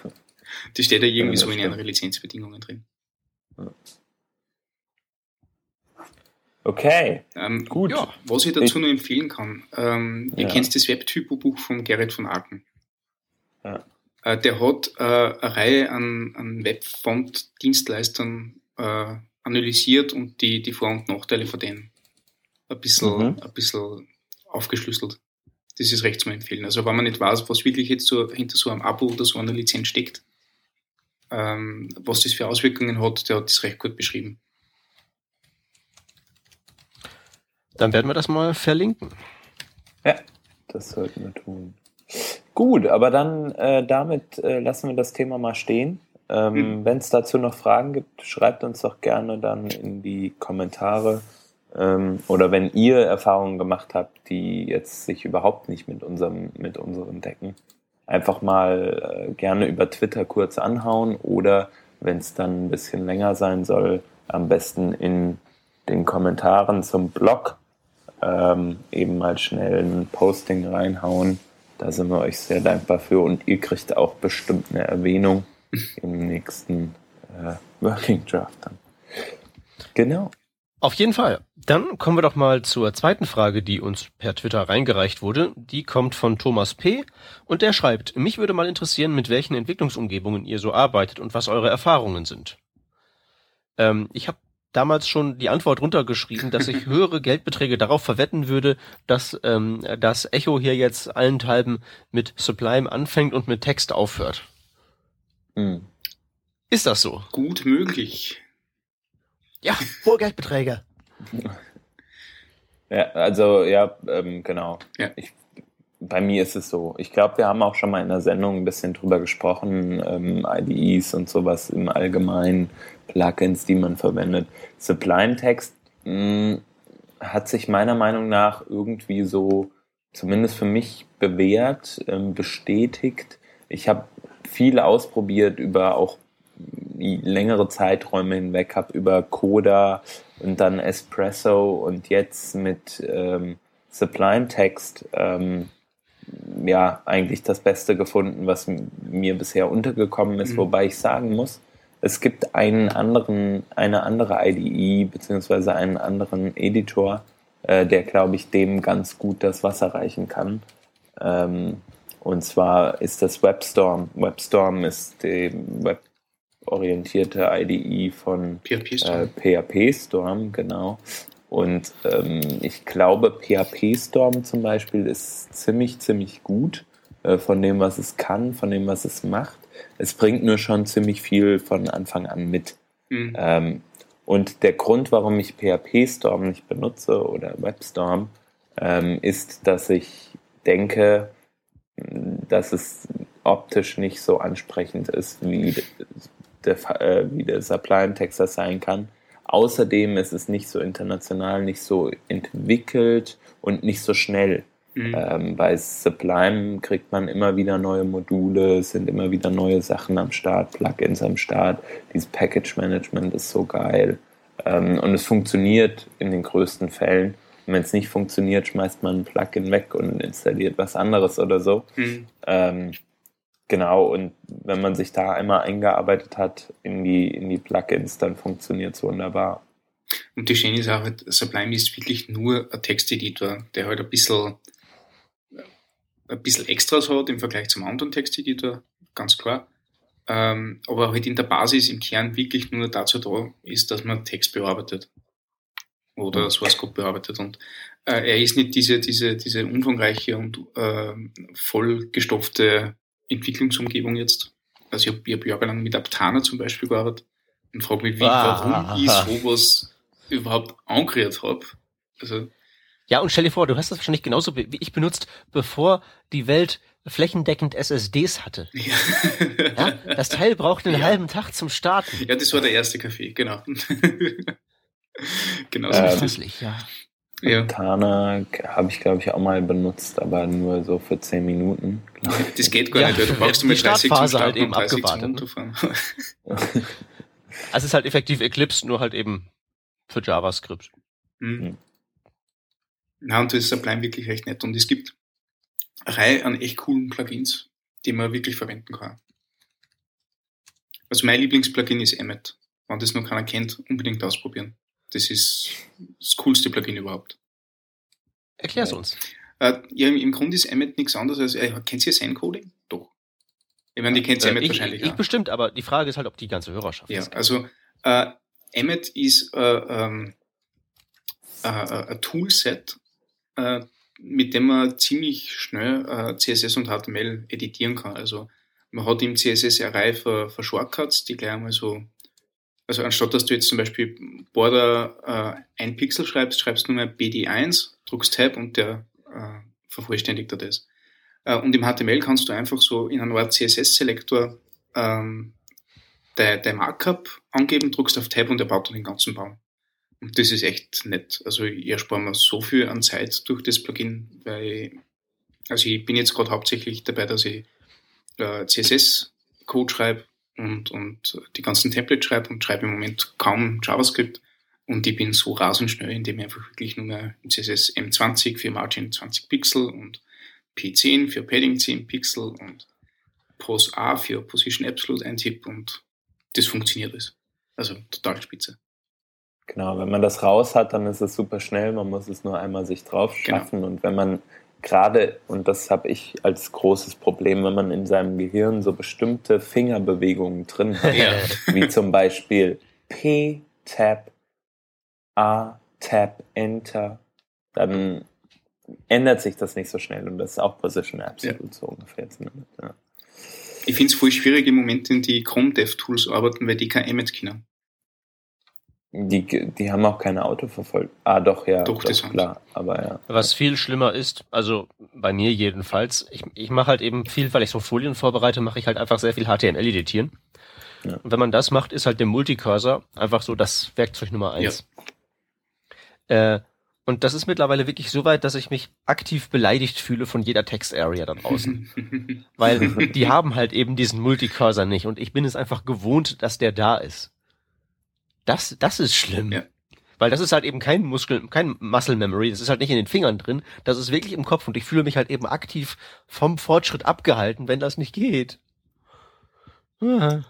[0.74, 2.86] Das steht ja irgendwie Ja, so in ihren Lizenzbedingungen drin.
[6.64, 7.92] Okay, Ähm, Gut.
[7.92, 10.50] Ja, was ich dazu nur empfehlen kann, ähm, ihr Ja.
[10.54, 12.64] kennt das Webtypo-Buch von Gerrit von Aken.
[13.64, 13.86] Ja.
[14.24, 20.90] Äh, der hat äh, eine Reihe an, an Webfont-Dienstleistern äh, analysiert und die, die Vor-
[20.90, 21.92] und Nachteile von denen
[22.70, 23.40] ein bisschen, Mhm.
[23.42, 24.08] ein bisschen
[24.48, 25.20] aufgeschlüsselt.
[25.78, 26.64] Das ist recht zu empfehlen.
[26.66, 29.40] Also wenn man nicht weiß, was wirklich jetzt so hinter so einem Abo oder so
[29.40, 30.24] einer Lizenz steckt,
[31.32, 34.40] ähm, was das für Auswirkungen hat, der hat das recht gut beschrieben.
[37.78, 39.10] Dann werden wir das mal verlinken.
[40.06, 40.16] ja,
[40.70, 41.74] das sollten wir tun.
[42.54, 46.00] Gut, aber dann äh, damit äh, lassen wir das Thema mal stehen.
[46.30, 46.86] Ähm, Mhm.
[46.86, 51.22] Wenn es dazu noch Fragen gibt, schreibt uns doch gerne dann in die Kommentare.
[51.78, 56.78] Ähm, oder wenn ihr Erfahrungen gemacht habt, die jetzt sich überhaupt nicht mit unserem, mit
[56.78, 57.56] unseren decken,
[58.08, 63.36] einfach mal äh, gerne über Twitter kurz anhauen oder wenn es dann ein bisschen länger
[63.36, 65.38] sein soll, am besten in
[65.90, 67.58] den Kommentaren zum Blog
[68.22, 71.40] ähm, eben mal schnell ein Posting reinhauen.
[71.78, 75.44] Da sind wir euch sehr dankbar für und ihr kriegt auch bestimmt eine Erwähnung
[76.02, 76.96] im nächsten
[77.38, 78.78] äh, Working Draft dann.
[79.94, 80.32] Genau.
[80.82, 81.42] Auf jeden Fall.
[81.56, 85.54] Dann kommen wir doch mal zur zweiten Frage, die uns per Twitter reingereicht wurde.
[85.56, 87.06] Die kommt von Thomas P.
[87.46, 91.48] und der schreibt, mich würde mal interessieren, mit welchen Entwicklungsumgebungen ihr so arbeitet und was
[91.48, 92.58] eure Erfahrungen sind.
[93.78, 94.38] Ähm, ich habe
[94.74, 100.28] damals schon die Antwort runtergeschrieben, dass ich höhere Geldbeträge darauf verwetten würde, dass ähm, das
[100.32, 101.80] Echo hier jetzt allenthalben
[102.12, 104.44] mit Sublime anfängt und mit Text aufhört.
[105.56, 105.86] Hm.
[106.70, 107.24] Ist das so?
[107.32, 108.42] Gut möglich.
[109.62, 110.82] Ja, hohe Geldbeträge.
[112.90, 114.80] Ja, also ja, ähm, genau.
[114.98, 115.10] Ja.
[115.16, 115.34] Ich,
[116.00, 116.94] bei mir ist es so.
[116.98, 120.46] Ich glaube, wir haben auch schon mal in der Sendung ein bisschen drüber gesprochen, ähm,
[120.48, 122.70] IDEs und sowas im Allgemeinen,
[123.08, 124.48] Plugins, die man verwendet.
[124.78, 126.60] Sublime Text mh,
[127.20, 129.72] hat sich meiner Meinung nach irgendwie so,
[130.14, 133.40] zumindest für mich, bewährt, ähm, bestätigt.
[133.68, 134.06] Ich habe
[134.48, 136.18] viel ausprobiert über auch
[136.98, 140.02] längere Zeiträume hinweg, habe über Coda
[140.40, 143.58] und dann Espresso und jetzt mit ähm,
[143.90, 145.70] Sublime Text ähm,
[146.66, 150.58] ja eigentlich das Beste gefunden, was mir bisher untergekommen ist, Mhm.
[150.58, 151.62] wobei ich sagen muss,
[152.02, 157.24] es gibt einen anderen, eine andere IDE beziehungsweise einen anderen Editor,
[157.64, 160.62] äh, der glaube ich dem ganz gut das Wasser reichen kann.
[161.22, 161.82] Ähm,
[162.20, 164.10] und zwar ist das WebStorm.
[164.16, 165.52] WebStorm ist die
[166.66, 170.98] weborientierte IDE von PHP ist äh, PHP Storm, genau.
[171.50, 176.86] Und ähm, ich glaube, PHP Storm zum Beispiel ist ziemlich, ziemlich gut
[177.24, 179.58] äh, von dem, was es kann, von dem, was es macht.
[179.98, 182.76] Es bringt nur schon ziemlich viel von Anfang an mit.
[183.10, 183.36] Mhm.
[183.38, 183.82] Ähm,
[184.26, 188.30] und der Grund, warum ich PHP Storm nicht benutze oder WebStorm,
[188.82, 190.32] ähm, ist, dass ich
[190.66, 191.30] denke,
[191.96, 193.08] dass es
[193.44, 195.76] optisch nicht so ansprechend ist, wie
[196.66, 199.08] der, äh, wie der Sublime Text das sein kann.
[199.46, 204.64] Außerdem ist es nicht so international, nicht so entwickelt und nicht so schnell.
[204.96, 205.16] Mhm.
[205.16, 210.32] Ähm, bei Sublime kriegt man immer wieder neue Module, sind immer wieder neue Sachen am
[210.32, 211.84] Start, Plugins am Start.
[212.14, 214.18] Dieses Package Management ist so geil.
[214.66, 217.36] Ähm, und es funktioniert in den größten Fällen.
[217.68, 221.60] Und wenn es nicht funktioniert, schmeißt man ein Plugin weg und installiert was anderes oder
[221.60, 221.84] so.
[221.98, 222.26] Mhm.
[222.48, 222.92] Ähm,
[223.68, 228.36] genau, und wenn man sich da einmal eingearbeitet hat in die, in die Plugins, dann
[228.36, 229.66] funktioniert es wunderbar.
[230.36, 234.56] Und die schöne Sache, halt, Sublime ist wirklich nur ein Texteditor, der halt ein bisschen,
[236.28, 239.68] ein bisschen Extras hat im Vergleich zum anderen Texteditor, ganz klar.
[240.28, 244.26] Ähm, aber halt in der Basis im Kern wirklich nur dazu da ist, dass man
[244.26, 245.10] Text bearbeitet.
[246.16, 247.60] oder Source Code bearbeitet und
[248.06, 251.14] äh, er ist nicht diese, diese, diese umfangreiche und äh,
[251.54, 252.96] vollgestopfte
[253.30, 254.52] Entwicklungsumgebung jetzt.
[254.92, 257.26] Also ich habe hab jahrelang mit Aptana zum Beispiel gearbeitet
[257.74, 258.86] und frage mich, wie, Ah.
[258.88, 259.12] warum ich
[259.42, 259.94] sowas
[260.30, 261.66] überhaupt angerührt habe.
[262.22, 262.48] Also,
[263.08, 266.02] Ja, und stell dir vor, du hast das wahrscheinlich genauso wie ich benutzt, bevor
[266.34, 268.68] die Welt flächendeckend SSDs hatte.
[268.74, 268.94] ja.
[269.78, 269.92] Ja?
[270.16, 271.06] Das Teil braucht einen Ja.
[271.06, 272.26] halben Tag zum Starten.
[272.28, 273.62] ja, das war der erste Kaffee, genau.
[275.72, 276.00] genau so.
[276.18, 276.78] Fasslich, ja.
[277.46, 282.02] Ja, Tana habe ich, glaube ich, auch mal benutzt, aber nur so für 10 Minuten.
[282.58, 284.56] das geht gar Ja, nicht, weil du brauchst immer die 30 zum Startphase Starten halt
[284.56, 285.20] eben und 30 zum?
[285.22, 285.76] Runterfahren.
[287.72, 289.50] Also es ist halt effektiv Eclipse, nur halt eben
[290.08, 290.92] für JavaScript.
[291.40, 291.60] Mhm.
[291.62, 291.78] Hm.
[293.20, 294.64] Na, und das ist Sublime wirklich recht nett.
[294.64, 295.16] Und es gibt
[296.06, 297.70] eine Reihe an echt coolen Plugins,
[298.06, 299.20] die man wirklich verwenden kann.
[301.10, 302.58] Also mein Lieblingsplugin ist Emmet.
[302.88, 304.76] Wenn das noch keiner kennt, unbedingt ausprobieren.
[305.16, 305.70] Das ist
[306.20, 307.38] das coolste Plugin überhaupt.
[308.58, 308.98] Erklär's Ja.
[308.98, 309.16] uns.
[309.60, 312.72] Äh, ja, im, im Grunde ist Emmet nichts anderes als, äh, kennt ihr Zen-Coding?
[312.90, 313.10] Doch.
[313.96, 315.16] Ich meine, die kennt Äh, Emmet ich, wahrscheinlich ich auch.
[315.16, 317.66] bestimmt, aber die Frage ist halt, ob die ganze Hörerschaft Ja, also
[318.04, 318.26] äh,
[318.74, 320.34] Emmet ist äh, ähm,
[321.64, 322.98] äh, äh, ein Toolset,
[323.56, 323.86] äh,
[324.20, 328.18] mit dem man ziemlich schnell äh, CSS und HTML editieren kann.
[328.18, 328.50] Also
[328.92, 332.04] man hat im CSS eine Reihe von, von Shortcuts, die gleich einmal so,
[332.88, 337.06] also anstatt dass du jetzt zum Beispiel Border äh, ein Pixel schreibst, schreibst du nur
[337.06, 340.88] mal BD1, druckst Tab und der äh, vervollständigt dir das.
[341.46, 344.60] Äh, und im HTML kannst du einfach so in einer Art CSS-Selektor
[344.96, 345.54] ähm,
[346.36, 349.58] dein, dein Markup angeben, drückst auf Tab und er baut dann den ganzen Baum.
[350.22, 351.42] Und das ist echt nett.
[351.46, 354.92] Also ich erspare mir so viel an Zeit durch das Plugin, weil
[355.70, 357.66] also ich bin jetzt gerade hauptsächlich dabei, dass ich
[358.38, 360.26] äh, CSS-Code schreibe
[360.58, 364.42] und, und die ganzen Templates schreibe und schreibe im Moment kaum JavaScript.
[364.88, 368.70] Und ich bin so rasend schnell, indem ich einfach wirklich nur mehr CSS M20 für
[368.72, 370.22] Margin 20 Pixel und
[370.78, 372.88] P10 für Padding 10 Pixel und
[373.58, 376.04] Pos A für Position Absolute eintipp und
[376.54, 377.36] das funktioniert alles.
[377.78, 378.78] Also total spitze.
[379.68, 381.92] Genau, wenn man das raus hat, dann ist es super schnell.
[381.94, 383.58] Man muss es nur einmal sich drauf Genau.
[383.58, 383.84] schaffen.
[383.84, 384.42] Und wenn man
[384.82, 389.60] gerade, und das habe ich als großes Problem, wenn man in seinem Gehirn so bestimmte
[389.60, 391.34] Fingerbewegungen drin hat, Ja.
[391.74, 394.32] wie zum Beispiel P, Tab,
[395.36, 397.20] A, Tab, Enter,
[397.74, 398.26] dann
[399.08, 400.28] ändert sich das nicht so schnell.
[400.28, 402.30] Und das ist auch Position Absolute so ungefähr.
[402.30, 402.94] zumindest, Ja.
[403.88, 407.06] Ich finde es voll schwierig im Moment, in die Chrome DevTools arbeiten, weil die kein
[407.06, 407.66] Emmet kennen.
[409.18, 411.10] Die, die haben auch keine Autoverfolgung.
[411.24, 411.84] Ah, doch, ja.
[411.84, 412.62] Doch, das haben klar.
[412.74, 413.20] Aber ja.
[413.28, 417.64] Was viel schlimmer ist, also bei mir jedenfalls, ich, ich mache halt eben viel, weil
[417.64, 420.32] ich so Folien vorbereite, mache ich halt einfach sehr viel HTML editieren.
[421.06, 421.18] Ja.
[421.24, 424.88] Und wenn man das macht, ist halt der Multicursor einfach so das Werkzeug Nummer eins.
[426.28, 426.60] Äh,
[427.06, 430.66] und das ist mittlerweile wirklich so weit, dass ich mich aktiv beleidigt fühle von jeder
[430.66, 432.46] Text-Area da draußen.
[432.58, 436.58] weil die haben halt eben diesen Multicursor nicht und ich bin es einfach gewohnt, dass
[436.58, 437.32] der da ist.
[438.46, 439.52] Das, das ist schlimm.
[439.52, 439.64] Ja.
[440.18, 442.96] Weil das ist halt eben kein Muskel, kein Muscle Memory, das ist halt nicht in
[442.96, 445.98] den Fingern drin, das ist wirklich im Kopf und ich fühle mich halt eben aktiv
[446.26, 448.60] vom Fortschritt abgehalten, wenn das nicht geht.
[450.00, 450.42] Ah.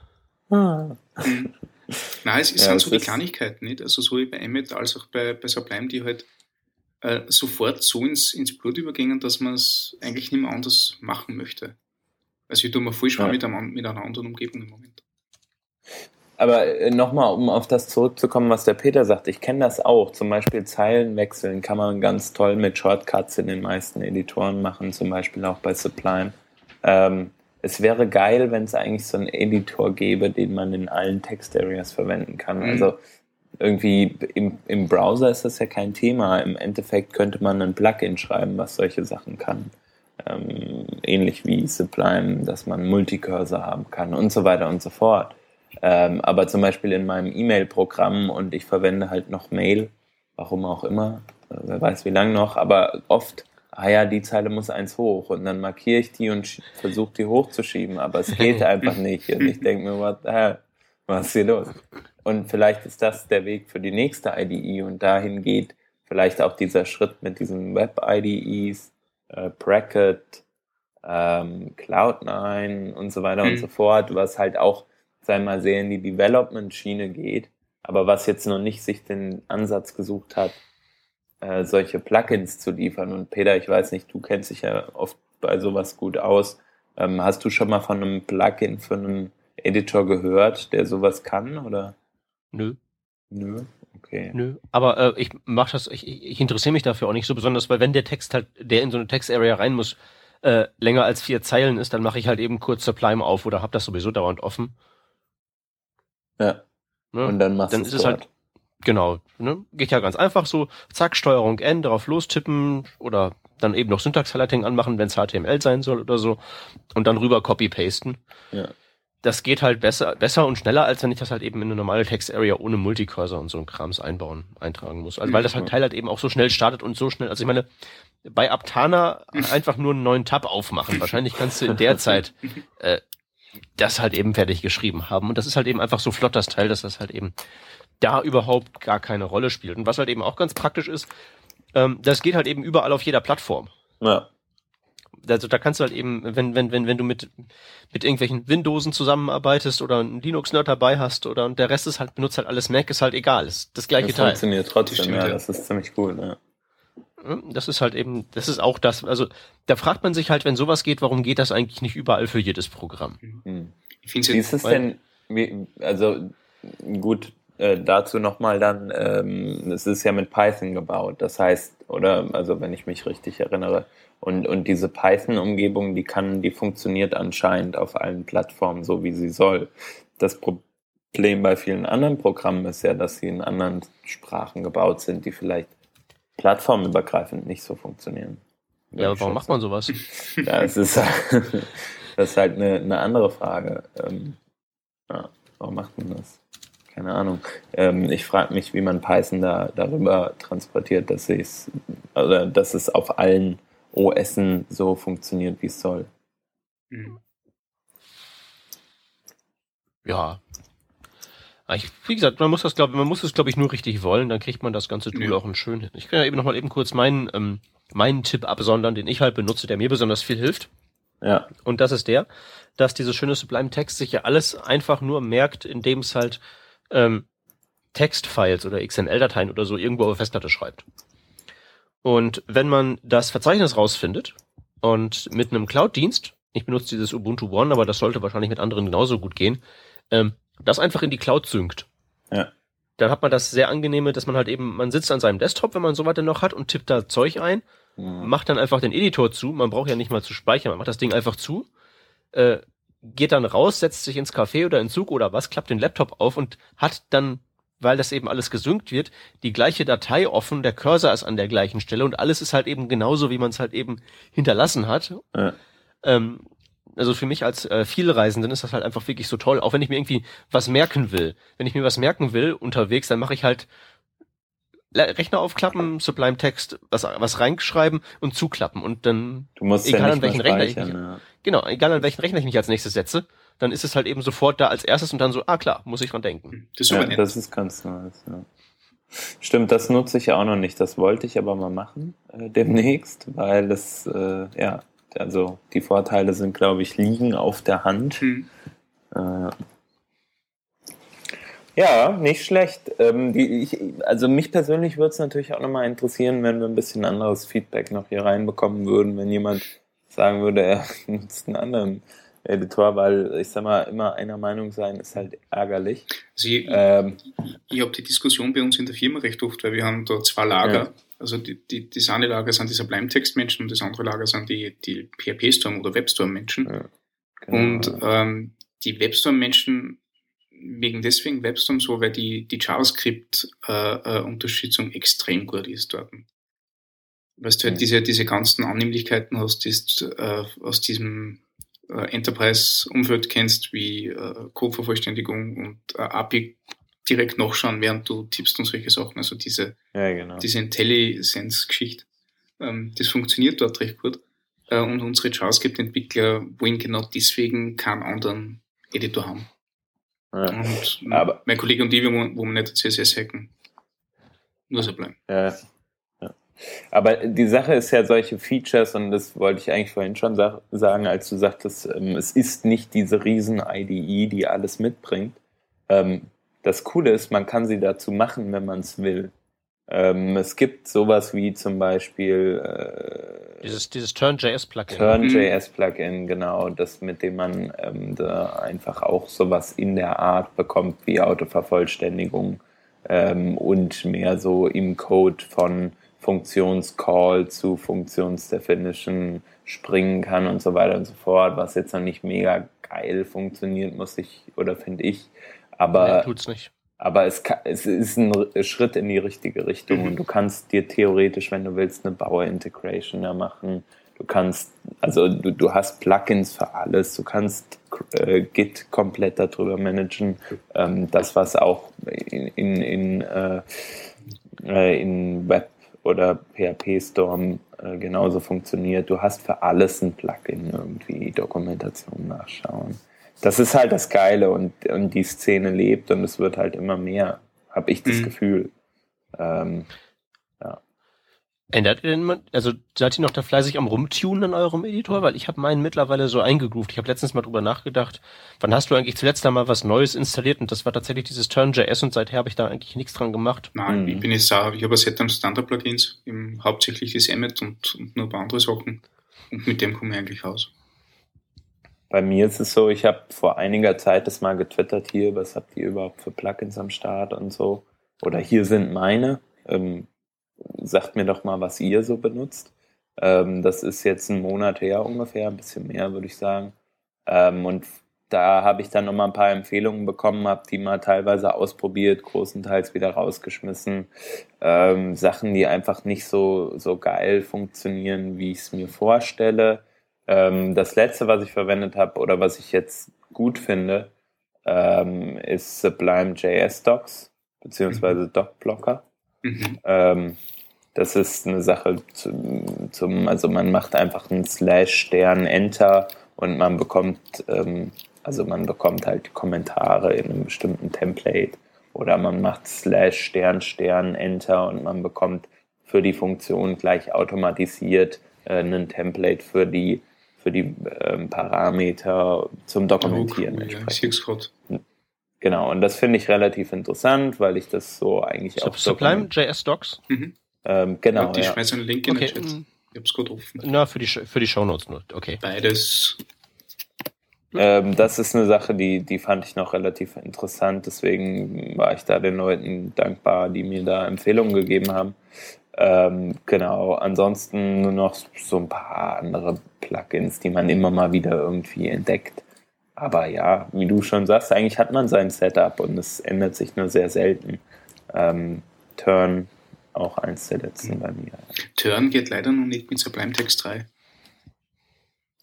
[0.51, 0.95] Ah.
[2.23, 3.81] Nein, es, es Ja, sind so die Kleinigkeiten, nicht?
[3.81, 6.25] Also so wie bei Emmet als auch bei, bei Sublime, die halt
[7.01, 11.35] äh, sofort so ins, ins Blut übergingen, dass man es eigentlich nicht mehr anders machen
[11.35, 11.75] möchte.
[12.47, 13.31] Also ich tue mir voll schwer Ja.
[13.31, 15.03] mit, einem, mit einer anderen Umgebung im Moment.
[16.37, 20.11] Aber äh, nochmal, um auf das zurückzukommen, was der Peter sagt, ich kenne das auch.
[20.11, 24.91] Zum Beispiel Zeilen wechseln kann man ganz toll mit Shortcuts in den meisten Editoren machen,
[24.91, 26.33] zum Beispiel auch bei Sublime.
[26.83, 31.21] Ähm, es wäre geil, wenn es eigentlich so einen Editor gäbe, den man in allen
[31.21, 32.59] Text-Areas verwenden kann.
[32.59, 32.69] Mhm.
[32.69, 32.93] Also
[33.59, 36.39] irgendwie im, im Browser ist das ja kein Thema.
[36.39, 39.71] Im Endeffekt könnte man ein Plugin schreiben, was solche Sachen kann.
[40.27, 45.33] Ähm, ähnlich wie Sublime, dass man Multicursor haben kann und so weiter und so fort.
[45.81, 49.89] Ähm, aber zum Beispiel in meinem E-Mail-Programm und ich verwende halt noch Mail,
[50.35, 54.49] warum auch immer, äh, wer weiß wie lang noch, aber oft, ah ja, die Zeile
[54.49, 58.61] muss eins hoch und dann markiere ich die und versuche die hochzuschieben, aber es geht
[58.63, 60.59] einfach nicht und ich denke mir, what the hell,
[61.07, 61.69] was ist hier los?
[62.23, 66.55] Und vielleicht ist das der Weg für die nächste IDE und dahin geht vielleicht auch
[66.55, 68.93] dieser Schritt mit diesen Web-IDEs,
[69.29, 70.43] äh, Bracket,
[71.03, 73.57] ähm, Cloud9 und so weiter und Mhm.
[73.57, 74.85] so fort, was halt auch,
[75.25, 77.49] sei mal, sehr in die Development-Schiene geht,
[77.83, 80.51] aber was jetzt noch nicht sich den Ansatz gesucht hat,
[81.41, 83.11] äh, solche Plugins zu liefern.
[83.11, 86.59] Und Peter, ich weiß nicht, du kennst dich ja oft bei sowas gut aus.
[86.97, 91.57] Ähm, hast du schon mal von einem Plugin für einen Editor gehört, der sowas kann,
[91.57, 91.95] oder?
[92.51, 92.75] Nö.
[93.29, 93.63] Nö.
[93.97, 94.31] okay.
[94.33, 97.69] Nö, aber äh, ich mach das, ich, ich interessiere mich dafür auch nicht so besonders,
[97.69, 99.97] weil wenn der Text halt, der in so eine Text-Area rein muss,
[100.41, 103.61] äh, länger als vier Zeilen ist, dann mache ich halt eben kurz Sublime auf oder
[103.61, 104.75] hab das sowieso dauernd offen.
[106.39, 106.61] Ja.
[107.11, 107.27] Ne?
[107.27, 108.27] Und dann machst dann du ist es halt,
[108.83, 109.63] genau, ne?
[109.73, 114.65] geht ja ganz einfach so, zack, Steuerung N, darauf lostippen oder dann eben noch Syntax-Highlighting
[114.65, 116.37] anmachen, wenn es HTML sein soll oder so
[116.93, 118.17] und dann rüber copy-pasten.
[118.51, 118.67] Ja.
[119.21, 121.75] Das geht halt besser, besser und schneller, als wenn ich das halt eben in eine
[121.75, 125.17] normale Text-Area ohne Multicursor und so ein Krams einbauen, eintragen muss.
[125.17, 127.43] Also weil das halt Teil halt eben auch so schnell startet und so schnell, also
[127.43, 127.65] ich meine,
[128.23, 130.99] bei Aptana einfach nur einen neuen Tab aufmachen.
[130.99, 132.33] Wahrscheinlich kannst du in der Zeit
[132.79, 132.99] äh,
[133.77, 135.29] das halt eben fertig geschrieben haben.
[135.29, 137.33] Und das ist halt eben einfach so flott, das Teil, dass das halt eben
[137.99, 139.77] da überhaupt gar keine Rolle spielt.
[139.77, 141.07] Und was halt eben auch ganz praktisch ist,
[141.73, 143.69] ähm, das geht halt eben überall auf jeder Plattform.
[144.01, 144.29] Ja.
[145.27, 147.31] Also da kannst du halt eben, wenn, wenn, wenn, wenn du mit,
[147.91, 152.13] mit irgendwelchen Windowsen zusammenarbeitest oder einen Linux-Nerd dabei hast oder und der Rest ist halt,
[152.13, 153.47] benutzt halt alles Mac, ist halt egal.
[153.47, 154.27] Ist das gleiche Das Teil.
[154.27, 155.27] funktioniert trotzdem, ja.
[155.27, 156.37] das ist ziemlich cool, ja.
[157.51, 159.27] Das ist halt eben, das ist auch das, also
[159.65, 162.39] da fragt man sich halt, wenn sowas geht, warum geht das eigentlich nicht überall für
[162.39, 163.17] jedes Programm?
[163.43, 163.71] Hm.
[164.05, 166.29] Finde Wie ist es denn, wie, also
[167.01, 172.29] gut, äh, dazu nochmal dann, ähm, es ist ja mit Python gebaut, das heißt, oder,
[172.33, 173.85] also wenn ich mich richtig erinnere,
[174.19, 179.29] und, und diese Python-Umgebung, die kann, die funktioniert anscheinend auf allen Plattformen so, wie sie
[179.29, 179.67] soll.
[180.17, 185.25] Das Problem bei vielen anderen Programmen ist ja, dass sie in anderen Sprachen gebaut sind,
[185.25, 185.69] die vielleicht
[186.37, 188.37] plattformübergreifend nicht so funktionieren.
[188.91, 189.91] Ja, aber warum macht man sowas?
[190.35, 190.97] Ja, es ist,
[192.17, 193.83] das ist halt eine, eine andere Frage.
[194.03, 194.37] Ähm,
[195.09, 196.39] ja, warum macht man das?
[196.93, 197.39] Keine Ahnung.
[197.73, 201.69] Ähm, ich frage mich, wie man Python da darüber transportiert, dass es
[202.15, 203.59] oder dass es auf allen
[203.91, 206.05] OSen so funktioniert, wie es soll.
[206.89, 207.19] Mhm.
[210.05, 210.39] Ja.
[211.67, 214.03] Aber Ich, wie gesagt, man muss das, glaube man muss es, glaube ich, nur richtig
[214.03, 215.35] wollen, dann kriegt man das ganze Tool Ja.
[215.35, 215.89] auch ein schön hin.
[215.93, 217.59] Ich kann ja eben noch mal eben kurz meinen, ähm,
[217.93, 220.69] meinen Tipp absondern, den ich halt benutze, der mir besonders viel hilft.
[221.21, 222.27] Ja, Und das ist der,
[222.77, 226.39] dass dieses schöne Sublime Text sich ja alles einfach nur merkt, indem es halt
[226.91, 227.25] ähm,
[227.93, 230.83] Textfiles oder XML-Dateien oder so irgendwo auf der Festplatte schreibt.
[232.01, 234.35] Und wenn man das Verzeichnis rausfindet
[234.81, 238.85] und mit einem Cloud-Dienst, ich benutze dieses Ubuntu One, aber das sollte wahrscheinlich mit anderen
[238.85, 239.63] genauso gut gehen,
[240.11, 241.87] ähm, das einfach in die Cloud synkt.
[242.31, 242.51] Ja.
[242.97, 245.75] Dann hat man das sehr angenehme, dass man halt eben, man sitzt an seinem Desktop,
[245.75, 247.61] wenn man so weit denn noch hat und tippt da Zeug ein
[247.97, 248.27] Mhm.
[248.27, 249.51] macht dann einfach den Editor zu.
[249.51, 250.71] Man braucht ja nicht mal zu speichern.
[250.71, 251.67] Man macht das Ding einfach zu,
[252.31, 252.57] äh,
[253.01, 256.19] geht dann raus, setzt sich ins Café oder in Zug oder was, klappt den Laptop
[256.19, 257.39] auf und hat dann,
[257.79, 259.11] weil das eben alles gesynkt wird,
[259.43, 260.63] die gleiche Datei offen.
[260.63, 263.51] Der Cursor ist an der gleichen Stelle und alles ist halt eben genauso, wie man
[263.51, 265.13] es halt eben hinterlassen hat.
[265.35, 265.53] Ja.
[266.03, 266.41] Ähm,
[266.95, 269.59] also für mich als äh, Vielreisenden ist das halt einfach wirklich so toll.
[269.59, 271.35] Auch wenn ich mir irgendwie was merken will.
[271.57, 273.67] Wenn ich mir was merken will unterwegs, dann mache ich halt
[274.97, 280.13] Rechner aufklappen, Sublime Text, was, was reinschreiben und zuklappen und dann, Du musst Egal ja
[280.13, 281.19] an welchen Rechner ich mich- ja.
[281.43, 283.25] genau, egal an welchen Rechner ich mich als nächstes setze,
[283.59, 285.99] dann ist es halt eben sofort da als erstes und dann so, ah klar, muss
[285.99, 286.69] ich dran denken.
[286.77, 288.23] Das ist Ja, das ist ganz nice.
[288.25, 288.45] Ja.
[289.41, 290.79] Stimmt, das nutze ich ja auch noch nicht.
[290.79, 294.79] Das wollte ich aber mal machen äh, demnächst, weil es, äh, ja,
[295.19, 298.21] also die Vorteile sind, glaube ich, liegen auf der Hand.
[298.21, 298.49] Mhm.
[299.15, 299.49] Äh,
[301.75, 302.91] ja, nicht schlecht.
[302.99, 306.75] Ähm, die, ich, also mich persönlich würde es natürlich auch nochmal interessieren, wenn wir ein
[306.75, 309.63] bisschen anderes Feedback noch hier reinbekommen würden, wenn jemand
[310.07, 312.03] sagen würde, er nutzt einen anderen
[312.43, 316.05] Editor, weil ich sag mal, immer einer Meinung sein ist halt ärgerlich.
[316.35, 317.17] Also ich, Ähm,
[317.69, 320.21] ich habe die Diskussion bei uns in der Firma recht oft, weil wir haben da
[320.21, 320.73] zwei Lager.
[320.73, 320.93] Ja.
[321.17, 324.75] Also die, die, das eine Lager sind die Sublime-Text-Menschen und das andere Lager sind die,
[324.85, 326.65] die PHP-Storm- oder Webstorm-Menschen.
[326.65, 326.89] Ja,
[327.41, 327.57] genau.
[327.57, 330.01] Und ähm, die Webstorm-Menschen
[330.51, 336.11] wegen deswegen Webstorm so, weil die, die JavaScript-Unterstützung extrem gut ist dort.
[337.37, 337.79] Weil du halt Mhm.
[337.79, 341.41] diese, diese ganzen Annehmlichkeiten hast, die du äh, aus diesem
[341.89, 346.57] äh, Enterprise-Umfeld kennst, wie äh, Codevervollständigung und äh, API
[347.09, 349.17] direkt nachschauen, während du tippst und solche Sachen.
[349.17, 350.37] Also diese, ja, genau.
[350.39, 352.05] diese IntelliSense-Geschichte.
[352.59, 354.19] Ähm, das funktioniert dort recht gut.
[354.69, 358.61] Äh, und unsere JavaScript-Entwickler wollen genau deswegen keinen anderen
[358.93, 359.47] Editor haben.
[360.33, 360.49] Ja.
[360.49, 363.49] Und Aber- mein Kollege und ich, wir, wo wir nicht CSS hacken,
[364.69, 365.15] nur so bleiben.
[365.29, 365.55] Ja.
[366.89, 370.61] Aber die Sache ist ja solche Features, und das wollte ich eigentlich vorhin schon sa
[370.71, 375.35] sagen, als du sagtest, ähm, es ist nicht diese riesen IDE, die alles mitbringt.
[375.89, 376.21] Ähm,
[376.65, 379.31] das Coole ist, man kann sie dazu machen, wenn man es will.
[379.87, 384.97] Ähm, es gibt sowas wie zum Beispiel äh, Dieses, dieses Turn.js-Plugin.
[384.97, 390.97] Turn.js-Plugin, genau, das mit dem man ähm, da einfach auch sowas in der Art bekommt
[391.05, 392.59] wie Autovervollständigung
[393.07, 400.97] ähm, und mehr so im Code von Funktionscall zu Funktionsdefinition springen kann und so weiter
[400.97, 405.29] und so fort, was jetzt noch nicht mega geil funktioniert, muss ich oder finde ich.
[405.77, 406.71] Aber, Nee, tut's nicht.
[406.97, 408.33] aber es, kann, es ist ein
[408.63, 410.07] Schritt in die richtige Richtung Mhm.
[410.07, 413.83] und du kannst dir theoretisch, wenn du willst, eine Bauer-Integration da machen.
[414.17, 417.79] Du kannst, also du, du hast Plugins für alles, du kannst
[418.13, 420.37] äh, Git komplett darüber managen.
[420.73, 423.61] Ähm, das, was auch in, in, in, äh,
[424.65, 425.69] äh, in Web
[426.03, 429.09] oder PHP Storm äh, genauso funktioniert.
[429.09, 432.95] Du hast für alles ein Plugin irgendwie, Dokumentation nachschauen.
[433.41, 436.97] Das ist halt das Geile und, und die Szene lebt und es wird halt immer
[436.97, 438.23] mehr, habe ich das Mhm.
[438.23, 438.69] Gefühl.
[439.37, 439.85] Ähm,
[441.71, 445.23] Ändert ihr denn, mal- also seid ihr noch da fleißig am Rumtunen an eurem Editor?
[445.23, 446.91] Weil ich habe meinen mittlerweile so eingegroovt.
[446.91, 448.21] Ich habe letztens mal drüber nachgedacht,
[448.59, 450.61] wann hast du eigentlich zuletzt da mal was Neues installiert?
[450.61, 453.71] Und das war tatsächlich dieses Turn.js und seither habe ich da eigentlich nichts dran gemacht.
[453.73, 454.07] Nein, Mhm.
[454.09, 454.73] ich bin jetzt sauer.
[454.75, 456.21] Ich habe seit dem Standard-Plugins,
[456.63, 459.01] hauptsächlich das Emmet und, und nur ein paar andere Sachen.
[459.51, 460.71] Und mit dem komme ich eigentlich aus.
[462.15, 465.57] Bei mir ist es so, ich habe vor einiger Zeit das mal getwittert hier, was
[465.57, 467.83] habt ihr überhaupt für Plugins am Start und so.
[468.21, 469.41] Oder hier sind meine.
[469.67, 470.07] Ähm,
[470.81, 472.73] sagt mir doch mal, was ihr so benutzt.
[473.21, 476.71] Ähm, das ist jetzt ein Monat her ungefähr, ein bisschen mehr, würde ich sagen.
[477.27, 477.85] Ähm, und
[478.29, 482.93] da habe ich dann nochmal ein paar Empfehlungen bekommen, habe die mal teilweise ausprobiert, großenteils
[482.93, 484.07] wieder rausgeschmissen.
[484.61, 489.83] Ähm, Sachen, die einfach nicht so, so geil funktionieren, wie ich es mir vorstelle.
[490.27, 494.11] Ähm, das letzte, was ich verwendet habe oder was ich jetzt gut finde,
[494.65, 499.03] ähm, ist Sublime JS Docs beziehungsweise Docblocker.
[499.41, 499.79] Mhm.
[499.83, 500.37] Ähm,
[500.93, 506.57] das ist eine Sache zum, zum, also man macht einfach einen Slash Stern Enter und
[506.57, 507.91] man bekommt, ähm,
[508.23, 511.57] also man bekommt halt Kommentare in einem bestimmten Template
[511.93, 515.47] oder man macht Slash Stern Stern Enter und man bekommt
[515.83, 520.01] für die Funktion gleich automatisiert äh, ein Template für die
[520.45, 524.21] für die ähm, Parameter zum Dokumentieren Oh, cool, ja, entsprechend.
[524.23, 524.45] gerade.
[525.39, 529.27] Genau, und das finde ich relativ interessant, weil ich das so eigentlich auch Sub Sublime
[529.31, 530.01] JS Docs?
[530.07, 530.33] Mhm.
[530.65, 531.53] Ähm, genau, Warte, ich ja.
[531.53, 532.27] schmeiße einen Link in Okay.
[532.27, 532.43] den Chat.
[532.43, 533.61] mm, Ich habe es gerade offen.
[533.63, 535.03] Na, für die, für die Shownotes nur.
[535.13, 535.39] Okay.
[535.41, 536.17] Beides.
[537.55, 540.85] Ähm, das ist eine Sache, die, die fand ich noch relativ interessant.
[540.85, 545.15] Deswegen war ich da den Leuten dankbar, die mir da Empfehlungen gegeben haben.
[545.77, 551.31] Ähm, genau, ansonsten nur noch so ein paar andere Plugins, die man immer mal wieder
[551.33, 552.41] irgendwie entdeckt.
[552.95, 556.75] Aber ja, wie du schon sagst, eigentlich hat man sein Setup und es ändert sich
[556.77, 557.59] nur sehr selten.
[558.13, 558.61] Ähm,
[558.95, 559.49] Turn,
[559.91, 561.33] auch eins der letzten bei mir.
[561.75, 563.85] Turn geht leider noch nicht mit Sublime Text 3,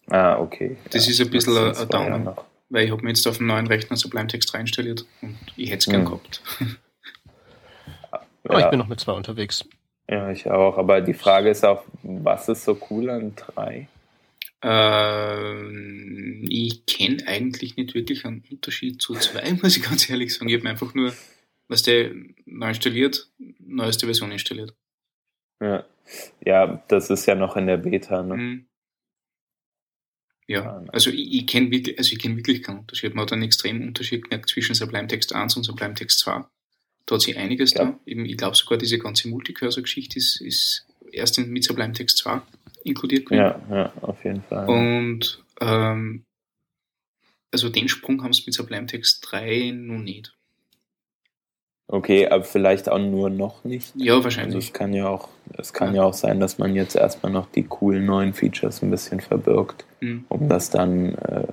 [0.09, 0.75] Ah, okay.
[0.89, 2.17] Das ist ein bisschen ein zwei Downer.
[2.17, 2.43] noch.
[2.69, 5.69] weil ich habe mir jetzt auf dem neuen Rechner Sublime Text 3 installiert und ich
[5.69, 6.05] hätte es gern Mhm.
[6.05, 6.41] gehabt.
[8.49, 8.59] Oh, Ja.
[8.59, 9.63] ich bin noch mit zwei unterwegs.
[10.09, 10.77] Ja, ich auch.
[10.77, 13.87] Aber die Frage ist auch, was ist so cool an 3?
[14.61, 20.49] Ähm, ich kenne eigentlich nicht wirklich einen Unterschied zu 2, muss ich ganz ehrlich sagen.
[20.49, 21.13] Ich habe mir einfach nur,
[21.67, 22.11] was der
[22.45, 24.73] neu installiert, neueste Version installiert.
[25.61, 25.85] Ja.
[26.45, 28.23] ja, das ist ja noch in der Beta.
[28.23, 28.35] Ne?
[28.35, 28.65] Mhm.
[28.65, 30.89] Ah, Ja, nice.
[30.91, 33.15] also ich, ich kenne wirklich, also ich kenne wirklich keinen Unterschied.
[33.15, 36.43] Man hat einen extremen Unterschied gemerkt zwischen Sublime Text 1 und Sublime Text 2.
[37.05, 37.85] Da hat sich einiges Ja.
[37.85, 37.99] da.
[38.05, 42.41] Eben, ich glaube sogar diese ganze Multicursor-Geschichte ist, ist erst in, mit Sublime Text 2
[42.83, 43.41] inkludiert gewesen.
[43.69, 44.67] Ja, ja, auf jeden Fall.
[44.69, 46.25] Und ähm,
[47.51, 50.33] also den Sprung haben sie mit Sublime Text 3 noch nicht.
[51.87, 53.93] Okay, aber vielleicht auch nur noch nicht.
[53.95, 54.67] Ja, Also wahrscheinlich.
[54.67, 57.63] es kann ja auch, es kann ja auch sein, dass man jetzt erstmal noch die
[57.63, 60.25] coolen neuen Features ein bisschen verbirgt, Mhm.
[60.29, 61.47] um das dann äh,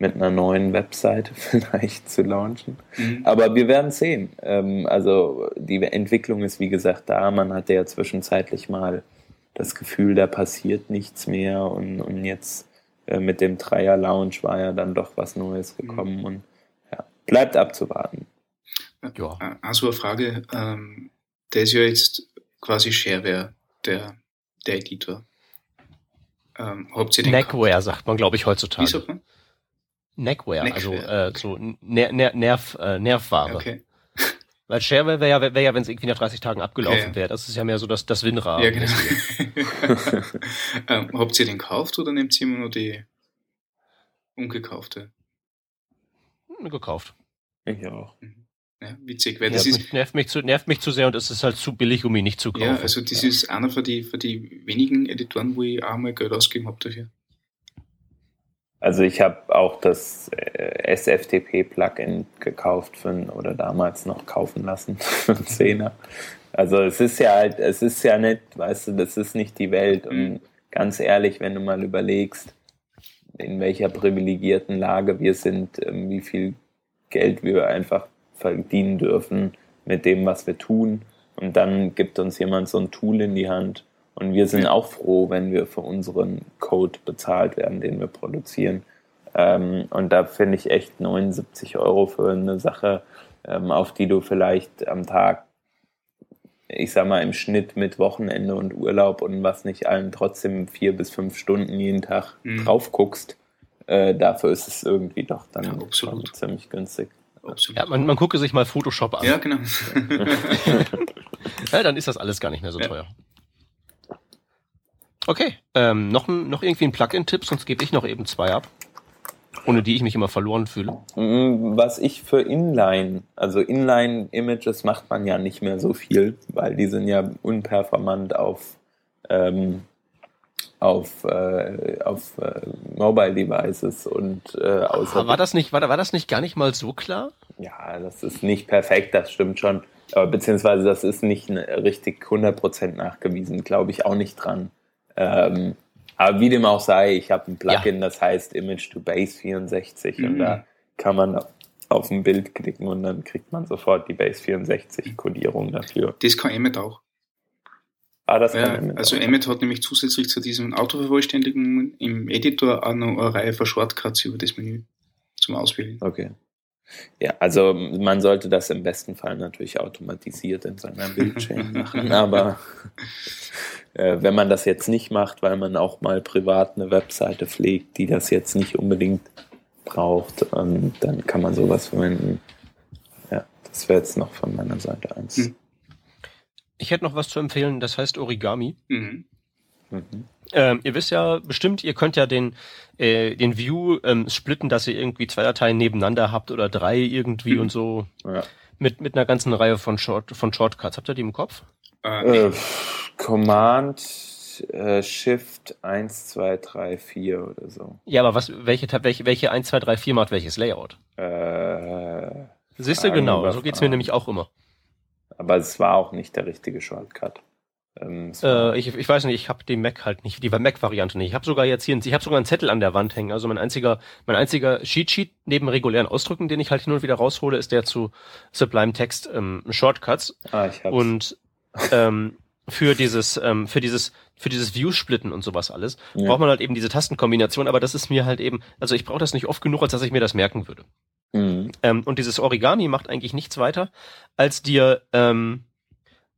[0.00, 2.76] mit einer neuen Webseite vielleicht zu launchen.
[2.96, 3.20] Mhm.
[3.24, 4.30] Aber wir werden sehen.
[4.42, 7.30] Ähm, also die Entwicklung ist wie gesagt da.
[7.30, 9.04] Man hatte ja zwischenzeitlich mal
[9.54, 12.66] das Gefühl, da passiert nichts mehr und, und jetzt
[13.06, 16.42] äh, mit dem Dreier Lounge war ja dann doch was Neues gekommen und
[16.90, 18.26] ja, bleibt abzuwarten.
[19.18, 19.58] Ja.
[19.60, 21.10] Also eine Frage, ähm,
[21.52, 22.22] der ist ja jetzt
[22.60, 23.52] quasi Shareware,
[23.84, 24.16] der,
[24.66, 25.24] der Editor.
[26.58, 28.88] Ähm, habt ihr den Neckware sagt man, glaube ich, Wie heutzutage.
[28.88, 29.20] sagt man?
[30.16, 33.56] Neckware, also Neckware, äh, so Ner Ner Nerv, äh, Nervware.
[33.56, 33.82] Okay.
[34.68, 37.14] Weil Shareware wäre ja, wär ja wenn es irgendwie nach 30 Tagen abgelaufen Ja, ja.
[37.14, 37.28] wäre.
[37.28, 38.62] Das ist ja mehr so das, das WinRAR.
[38.62, 38.86] Ja, genau.
[40.88, 43.02] ähm, habt ihr den gekauft oder nehmt ihr immer nur die
[44.36, 45.10] ungekaufte?
[46.62, 47.14] Gekauft.
[47.64, 48.14] Ich auch.
[48.82, 51.14] Ja, witzig, weil Nervt das ist, mich, nervt, mich zu, nervt mich zu sehr und
[51.14, 52.66] es ist halt zu billig, um ihn nicht zu kaufen.
[52.66, 56.14] ja, also das ist einer von die, von die wenigen Editoren, wo ich auch mal
[56.14, 57.10] Geld ausgegeben habe dafür.
[58.80, 65.36] Also ich habe auch das äh, SFTP-Plugin gekauft für, oder damals noch kaufen lassen für
[65.36, 65.92] einen Zehner.
[66.52, 69.70] Also es ist ja halt, es ist ja nicht, weißt du, das ist nicht die
[69.70, 70.06] Welt.
[70.06, 70.40] Und mhm.
[70.70, 72.54] ganz ehrlich, wenn du mal überlegst,
[73.38, 76.54] in welcher privilegierten Lage wir sind, ähm, wie viel
[77.10, 78.06] Geld wir einfach
[78.36, 79.52] verdienen dürfen
[79.84, 81.02] mit dem, was wir tun.
[81.36, 83.84] Und dann gibt uns jemand so ein Tool in die Hand,
[84.20, 88.82] und wir sind auch froh, wenn wir für unseren Code bezahlt werden, den wir produzieren.
[89.34, 93.02] Ähm, und da finde ich echt 79 Euro für eine Sache,
[93.44, 95.44] ähm, auf die du vielleicht am Tag,
[96.68, 100.94] ich sag mal, im Schnitt mit Wochenende und Urlaub und was nicht allen trotzdem vier
[100.94, 102.64] bis fünf Stunden jeden Tag mhm.
[102.64, 103.38] drauf guckst.
[103.86, 107.08] Äh, dafür ist es irgendwie doch dann ja, ziemlich günstig.
[107.42, 107.78] Absolut.
[107.78, 109.24] Ja, man, man gucke sich mal Photoshop an.
[109.24, 109.56] Ja, genau.
[111.72, 112.86] ja, dann ist das alles gar nicht mehr so ja.
[112.86, 113.06] teuer.
[115.26, 118.66] Okay, ähm, noch, noch irgendwie ein Plugin-Tipp, sonst gebe ich noch eben zwei ab,
[119.66, 120.92] ohne die ich mich immer verloren fühle.
[121.14, 126.74] Mm, was ich für Inline, also Inline-Images macht man ja nicht mehr so viel, weil
[126.74, 128.76] die sind ja unperformant auf,
[129.28, 129.82] ähm,
[130.78, 132.62] auf, äh, auf äh,
[132.96, 135.26] Mobile Devices und äh, außer.
[135.26, 137.30] War das nicht, war, war das nicht gar nicht mal so klar?
[137.58, 139.82] Ja, das ist nicht perfekt, das stimmt schon.
[140.12, 144.70] Aber beziehungsweise das ist nicht richtig 100% nachgewiesen, glaube ich auch nicht dran.
[145.20, 145.76] Ähm,
[146.16, 148.00] aber wie dem auch sei, ich habe ein Plugin, ja.
[148.00, 150.24] das heißt Image to Base 64 mhm.
[150.24, 150.64] und da
[150.96, 151.44] kann man
[151.90, 156.14] auf ein Bild klicken und dann kriegt man sofort die Base 64 Kodierung dafür.
[156.22, 157.00] Das kann Emmet auch.
[158.26, 159.20] Ah, das kann ja, Emmet also auch.
[159.20, 164.24] Emmet hat nämlich zusätzlich zu diesem Autovervollständigen im Editor auch noch eine Reihe von Shortcuts
[164.24, 164.82] über das Menü
[165.36, 165.98] zum Auswählen.
[166.00, 166.30] Okay.
[167.20, 172.58] Ja, also man sollte das im besten Fall natürlich automatisiert in seiner Bildchain machen, aber
[173.94, 177.98] äh, wenn man das jetzt nicht macht, weil man auch mal privat eine Webseite pflegt,
[177.98, 179.22] die das jetzt nicht unbedingt
[179.84, 182.40] braucht, ähm, dann kann man sowas verwenden.
[183.30, 185.36] Ja, das wäre jetzt noch von meiner Seite eins.
[185.38, 185.54] Mhm.
[186.78, 188.76] Ich hätte noch was zu empfehlen, das heißt Origami.
[188.88, 189.26] Mhm.
[189.90, 190.24] Mhm.
[190.52, 192.56] Ähm, ihr wisst ja bestimmt, ihr könnt ja den,
[192.98, 197.54] äh, den View ähm, splitten, dass ihr irgendwie zwei Dateien nebeneinander habt oder drei irgendwie
[197.54, 197.60] mhm.
[197.60, 198.06] und so.
[198.24, 198.42] Ja.
[198.78, 200.96] Mit, mit einer ganzen Reihe von, Short, von Shortcuts.
[200.96, 201.62] Habt ihr die im Kopf?
[202.02, 202.52] Äh, äh,
[203.18, 204.00] Command
[204.68, 207.98] äh, Shift 1, 2, 3, 4 oder so.
[208.04, 210.98] Ja, aber was, welche, welche, welche 1, 2, 3, 4 macht welches Layout?
[211.16, 212.46] Äh,
[212.78, 214.48] Siehst du, genau, so geht's mir nämlich auch immer.
[215.36, 217.40] Aber es war auch nicht der richtige Shortcut.
[218.00, 221.28] Ähm, äh, ich, ich weiß nicht, ich habe die Mac halt nicht, die Mac-Variante nicht.
[221.28, 223.32] Ich habe sogar jetzt hier, ich habe sogar einen Zettel an der Wand hängen.
[223.32, 227.02] Also mein einziger, mein einziger Cheat Sheet neben regulären Ausdrücken, den ich halt hin und
[227.02, 228.10] wieder raushole, ist der zu
[228.52, 230.36] Sublime Text ähm, Shortcuts.
[230.50, 230.96] Ah, ich hab's.
[230.96, 231.38] Und
[231.92, 232.36] ähm,
[232.68, 236.26] für dieses, ähm, für dieses, für dieses View-Splitten und sowas alles, ja.
[236.26, 239.18] braucht man halt eben diese Tastenkombination, aber das ist mir halt eben, also ich brauche
[239.18, 240.84] das nicht oft genug, als dass ich mir das merken würde.
[241.32, 241.72] Mhm.
[241.82, 243.90] Ähm, und dieses Origami macht eigentlich nichts weiter,
[244.36, 245.64] als dir ähm,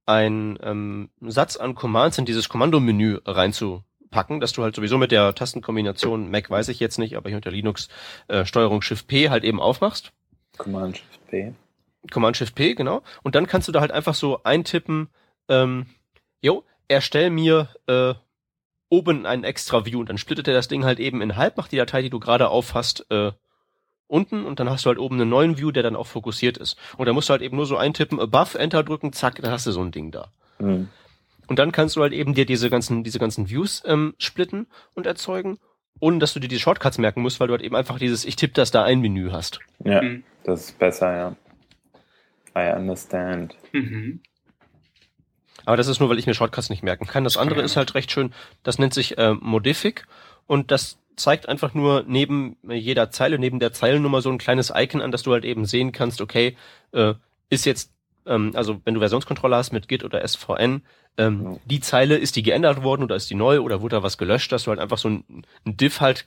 [0.06, 5.34] ein ähm, Satz an Commands in dieses Kommandomenü reinzupacken, dass du halt sowieso mit der
[5.34, 7.88] Tastenkombination Mac weiß ich jetzt nicht, aber hier unter Linux
[8.28, 10.12] äh, Steuerung Shift P halt eben aufmachst.
[10.58, 11.54] Command Shift P.
[12.10, 13.02] Command Shift P, genau.
[13.22, 15.08] Und dann kannst du da halt einfach so eintippen,
[15.48, 15.86] ähm,
[16.40, 18.14] jo, erstell mir äh,
[18.88, 21.72] oben einen extra View und dann splittet er das Ding halt eben in halb, macht
[21.72, 23.32] die Datei, die du gerade aufhast, äh,
[24.12, 26.76] unten und dann hast du halt oben einen neuen View, der dann auch fokussiert ist.
[26.98, 29.66] Und da musst du halt eben nur so eintippen, above, enter drücken, zack, dann hast
[29.66, 30.28] du so ein Ding da.
[30.58, 30.88] Mhm.
[31.48, 35.06] Und dann kannst du halt eben dir diese ganzen, diese ganzen Views ähm, splitten und
[35.06, 35.58] erzeugen,
[35.98, 38.36] ohne dass du dir die Shortcuts merken musst, weil du halt eben einfach dieses Ich
[38.36, 39.58] tippe das da ein Menü hast.
[39.84, 40.24] Ja, mhm.
[40.44, 41.36] das ist besser, ja.
[42.56, 43.56] I understand.
[43.72, 44.20] Mhm.
[45.64, 47.24] Aber das ist nur, weil ich mir Shortcuts nicht merken kann.
[47.24, 48.34] Das andere ist halt recht schön.
[48.62, 50.06] Das nennt sich äh, Modific
[50.46, 55.00] und das zeigt einfach nur neben jeder Zeile, neben der Zeilennummer so ein kleines Icon
[55.00, 56.56] an, dass du halt eben sehen kannst, okay,
[56.92, 57.14] äh,
[57.50, 57.92] ist jetzt,
[58.26, 60.82] ähm, also wenn du Versionskontrolle hast mit Git oder SVN,
[61.18, 64.18] ähm, die Zeile, ist die geändert worden oder ist die neu oder wurde da was
[64.18, 66.26] gelöscht, dass du halt einfach so ein, ein Diff halt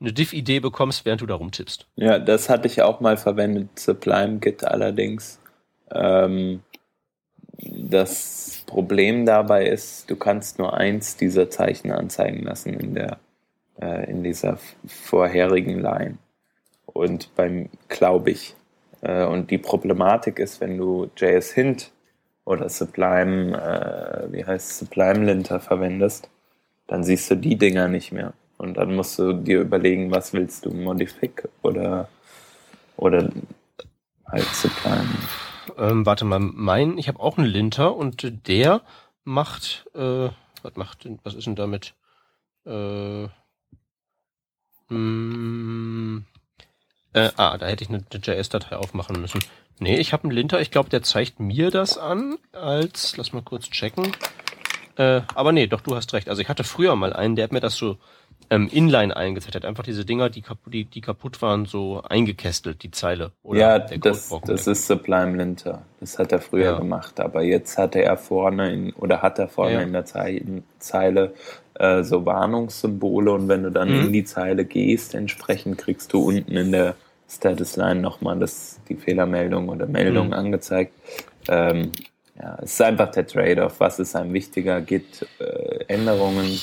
[0.00, 1.86] eine Diff-Idee bekommst, während du da rumtippst.
[1.96, 5.40] Ja, das hatte ich auch mal verwendet, Sublime Git allerdings.
[5.90, 6.60] Ähm,
[7.58, 13.18] das Problem dabei ist, du kannst nur eins dieser Zeichen anzeigen lassen in der
[13.80, 16.18] äh, in dieser vorherigen Line.
[16.86, 18.54] Und beim glaube ich.
[19.02, 21.92] Äh, und die Problematik ist, wenn du JS Hint
[22.44, 26.30] oder Sublime, äh, wie heißt Sublime Linter verwendest,
[26.86, 28.32] dann siehst du die Dinger nicht mehr.
[28.58, 32.08] Und dann musst du dir überlegen, was willst du, Modific oder,
[32.96, 33.28] oder
[34.26, 35.08] halt Sublime.
[35.76, 38.80] Ähm, warte mal, mein, ich habe auch einen Linter und der
[39.24, 40.28] macht, äh,
[40.62, 41.94] was macht, was ist denn damit?
[42.64, 43.24] Äh,
[44.88, 46.24] Hm,
[47.12, 49.40] äh, ah, da hätte ich eine, eine JS-Datei aufmachen müssen.
[49.78, 53.42] Nee, ich habe einen Linter, ich glaube, der zeigt mir das an als, lass mal
[53.42, 54.12] kurz checken.
[54.96, 56.28] Äh, aber nee, doch, du hast recht.
[56.28, 57.98] Also ich hatte früher mal einen, der hat mir das so
[58.50, 59.54] ähm, inline eingezeigt.
[59.54, 63.32] Hat einfach diese Dinger, die, kaputt, die, die kaputt waren, so eingekästelt, die Zeile.
[63.42, 65.82] Oder ja, das, das ist Sublime Linter.
[66.00, 66.78] Das hat er früher ja.
[66.78, 67.20] gemacht.
[67.20, 69.80] Aber jetzt hatte er vorne in, oder hat er vorne ja.
[69.80, 70.04] in der
[70.78, 71.34] Zeile
[71.74, 74.06] äh, so Warnungssymbole und wenn du dann mhm.
[74.06, 76.94] in die Zeile gehst, entsprechend kriegst du unten in der
[77.28, 80.32] Status Line nochmal das, die Fehlermeldung oder Meldung mhm.
[80.32, 80.92] angezeigt.
[81.48, 81.92] Ähm,
[82.38, 83.80] ja, es ist einfach der Trade-off.
[83.80, 84.80] Was ist einem wichtiger?
[84.80, 86.46] Git-Änderungen?
[86.46, 86.58] Äh, ja,